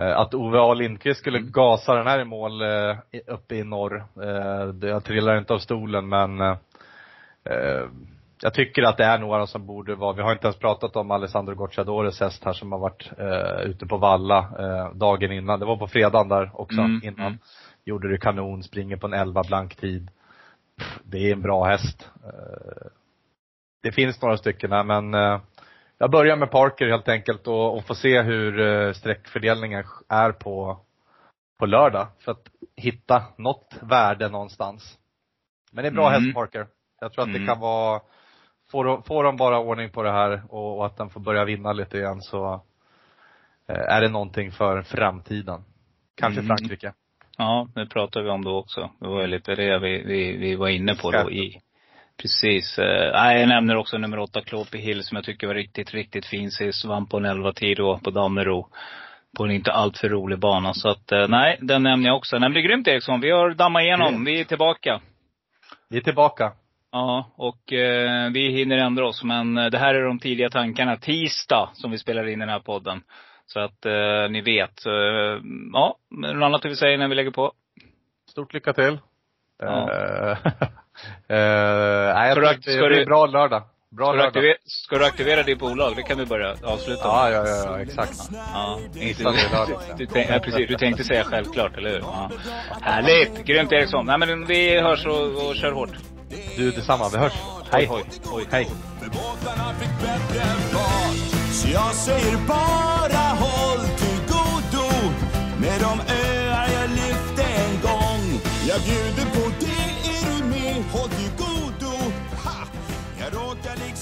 att 0.00 0.34
Ove 0.34 0.58
A 0.58 0.74
Lindqvist 0.74 1.20
skulle 1.20 1.38
mm. 1.38 1.50
gasa 1.50 1.94
den 1.94 2.06
här 2.06 2.20
i 2.20 2.24
mål 2.24 2.62
eh, 2.62 2.96
uppe 3.26 3.54
i 3.54 3.64
norr, 3.64 4.06
eh, 4.22 4.88
jag 4.88 5.04
trillar 5.04 5.38
inte 5.38 5.54
av 5.54 5.58
stolen 5.58 6.08
men 6.08 6.56
jag 8.42 8.54
tycker 8.54 8.82
att 8.82 8.96
det 8.96 9.04
är 9.04 9.18
några 9.18 9.46
som 9.46 9.66
borde 9.66 9.94
vara, 9.94 10.12
vi 10.12 10.22
har 10.22 10.32
inte 10.32 10.46
ens 10.46 10.58
pratat 10.58 10.96
om 10.96 11.10
Alessandro 11.10 11.54
Gocciadores 11.54 12.20
häst 12.20 12.44
här 12.44 12.52
som 12.52 12.72
har 12.72 12.78
varit 12.78 13.10
eh, 13.18 13.70
ute 13.70 13.86
på 13.86 13.96
Valla 13.96 14.38
eh, 14.38 14.94
dagen 14.94 15.32
innan. 15.32 15.60
Det 15.60 15.66
var 15.66 15.76
på 15.76 15.88
fredagen 15.88 16.28
där 16.28 16.50
också 16.54 16.80
mm, 16.80 17.00
innan. 17.04 17.26
Mm. 17.26 17.38
Gjorde 17.84 18.08
det 18.08 18.18
kanon, 18.18 18.62
springer 18.62 18.96
på 18.96 19.06
en 19.06 19.12
11 19.12 19.42
blank 19.48 19.76
tid. 19.76 20.10
Det 21.04 21.18
är 21.18 21.32
en 21.32 21.42
bra 21.42 21.64
häst. 21.64 22.10
Eh, 22.24 22.86
det 23.82 23.92
finns 23.92 24.22
några 24.22 24.36
stycken 24.36 24.72
här 24.72 24.84
men 24.84 25.14
eh, 25.14 25.40
jag 25.98 26.10
börjar 26.10 26.36
med 26.36 26.50
Parker 26.50 26.86
helt 26.86 27.08
enkelt 27.08 27.46
och, 27.46 27.76
och 27.76 27.84
får 27.84 27.94
se 27.94 28.22
hur 28.22 28.58
uh, 28.58 28.92
sträckfördelningen 28.92 29.84
är 30.08 30.32
på, 30.32 30.80
på 31.58 31.66
lördag. 31.66 32.06
För 32.18 32.32
att 32.32 32.48
hitta 32.76 33.22
något 33.38 33.74
värde 33.82 34.28
någonstans. 34.28 34.98
Men 35.72 35.82
det 35.82 35.88
är 35.88 35.92
bra 35.92 36.08
mm. 36.08 36.22
häst 36.22 36.34
Parker. 36.34 36.66
Jag 37.00 37.12
tror 37.12 37.22
att 37.22 37.28
mm. 37.28 37.40
det 37.40 37.46
kan 37.46 37.60
vara, 37.60 38.00
får 38.70 38.84
de, 38.84 39.02
får 39.02 39.24
de 39.24 39.36
bara 39.36 39.58
ordning 39.58 39.90
på 39.90 40.02
det 40.02 40.12
här 40.12 40.42
och, 40.48 40.78
och 40.78 40.86
att 40.86 40.96
den 40.96 41.10
får 41.10 41.20
börja 41.20 41.44
vinna 41.44 41.72
lite 41.72 41.98
igen 41.98 42.20
så 42.20 42.54
uh, 42.54 42.60
är 43.68 44.00
det 44.00 44.08
någonting 44.08 44.52
för 44.52 44.82
framtiden. 44.82 45.64
Kanske 46.16 46.40
mm. 46.40 46.46
Frankrike. 46.46 46.92
Ja, 47.38 47.68
det 47.74 47.86
pratade 47.86 48.24
vi 48.24 48.30
om 48.30 48.44
då 48.44 48.58
också. 48.58 48.90
Det 49.00 49.08
var 49.08 49.20
ju 49.20 49.26
lite 49.26 49.54
det 49.54 49.78
vi, 49.78 50.02
vi, 50.02 50.36
vi 50.36 50.56
var 50.56 50.68
inne 50.68 50.94
på 50.94 51.10
då 51.10 51.30
i, 51.30 51.60
Precis. 52.22 52.78
Eh, 52.78 53.38
jag 53.38 53.48
nämner 53.48 53.76
också 53.76 53.98
nummer 53.98 54.18
åtta, 54.18 54.40
Clopy 54.40 54.78
Hill, 54.78 55.04
som 55.04 55.16
jag 55.16 55.24
tycker 55.24 55.46
var 55.46 55.54
riktigt, 55.54 55.94
riktigt 55.94 56.26
fin 56.26 56.50
sist. 56.50 56.84
Vann 56.84 57.06
på 57.06 57.16
en 57.16 57.24
11 57.24 57.52
tid 57.52 57.76
då 57.76 57.98
på 58.04 58.10
Dammero. 58.10 58.68
På 59.36 59.44
en 59.44 59.50
inte 59.50 59.72
alltför 59.72 60.08
rolig 60.08 60.38
bana. 60.38 60.74
Så 60.74 60.88
att, 60.88 61.12
eh, 61.12 61.28
nej, 61.28 61.58
den 61.60 61.82
nämner 61.82 62.08
jag 62.08 62.16
också. 62.16 62.38
Den 62.38 62.52
blir 62.52 62.62
grymt 62.62 62.88
Eriksson. 62.88 63.20
Vi 63.20 63.30
har 63.30 63.50
dammat 63.50 63.82
igenom. 63.82 64.24
Vi 64.24 64.40
är 64.40 64.44
tillbaka. 64.44 65.00
Vi 65.90 65.96
är 65.96 66.00
tillbaka. 66.00 66.52
Ja, 66.92 67.30
och 67.36 67.72
eh, 67.72 68.30
vi 68.30 68.48
hinner 68.48 68.76
ändra 68.78 69.06
oss. 69.06 69.24
Men 69.24 69.58
eh, 69.58 69.66
det 69.66 69.78
här 69.78 69.94
är 69.94 70.04
de 70.04 70.18
tidiga 70.18 70.50
tankarna. 70.50 70.96
Tisdag 70.96 71.70
som 71.74 71.90
vi 71.90 71.98
spelar 71.98 72.28
in 72.28 72.38
den 72.38 72.48
här 72.48 72.60
podden. 72.60 73.02
Så 73.46 73.60
att 73.60 73.86
eh, 73.86 74.30
ni 74.30 74.40
vet. 74.40 74.86
Eh, 74.86 74.92
ja, 75.72 75.96
något 76.10 76.42
annat 76.42 76.62
du 76.62 76.68
vill 76.68 76.78
säga 76.78 76.94
innan 76.94 77.10
vi 77.10 77.16
lägger 77.16 77.30
på? 77.30 77.52
Stort 78.30 78.54
lycka 78.54 78.72
till. 78.72 78.98
Ja. 79.58 80.36
Uh, 81.30 81.36
nej, 82.14 82.28
jag 82.28 82.34
tror 82.62 82.88
det 82.88 82.96
blir 82.96 83.06
bra 83.06 83.26
lördag. 83.26 83.62
Bra 83.96 84.06
ska, 84.06 84.16
du 84.16 84.26
aktivera, 84.26 84.54
ska 84.64 84.98
du 84.98 85.04
aktivera 85.04 85.42
ditt 85.42 85.58
bolag? 85.58 85.96
Det 85.96 86.02
kan 86.02 86.18
vi 86.18 86.26
börja 86.26 86.54
avsluta 86.62 87.02
Ja, 87.04 87.30
ja, 87.30 87.48
ja, 87.48 87.64
ja 87.64 87.80
exakt. 87.80 88.30
Ja, 88.32 88.80
inte, 88.94 89.22
du, 89.22 89.76
du, 89.96 90.06
tänk, 90.06 90.30
ja, 90.30 90.38
precis, 90.38 90.68
du 90.68 90.74
tänkte 90.74 91.04
säga 91.04 91.24
självklart, 91.24 91.76
eller 91.76 91.90
hur? 91.90 91.98
Ja. 91.98 92.30
Härligt! 92.80 93.44
Grymt 93.44 93.72
Eriksson. 93.72 94.06
Nej 94.06 94.18
men 94.18 94.46
vi 94.46 94.80
hörs 94.80 95.06
och, 95.06 95.48
och 95.48 95.56
kör 95.56 95.72
hårt. 95.72 95.90
Du 96.56 96.70
detsamma, 96.70 97.08
vi 97.12 97.18
hörs. 97.18 97.32
Hej. 97.72 97.86
Hoj, 97.86 98.02
hoj. 98.24 98.44
Hej. 98.50 98.68
Så 101.52 101.68
jag 101.72 101.94
säger 101.94 102.36
bara 102.48 103.26
håll 103.44 103.84
till 104.00 104.20
godo 104.28 104.88
med 105.60 105.80
de 105.80 106.00
öar 106.12 106.68
jag 106.80 106.90
lyfte 106.90 107.42
en 107.42 107.80
gång. 107.82 108.40
Jag 108.68 108.80
bjuder 108.80 109.26
på 109.34 109.45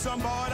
somebody. 0.05 0.54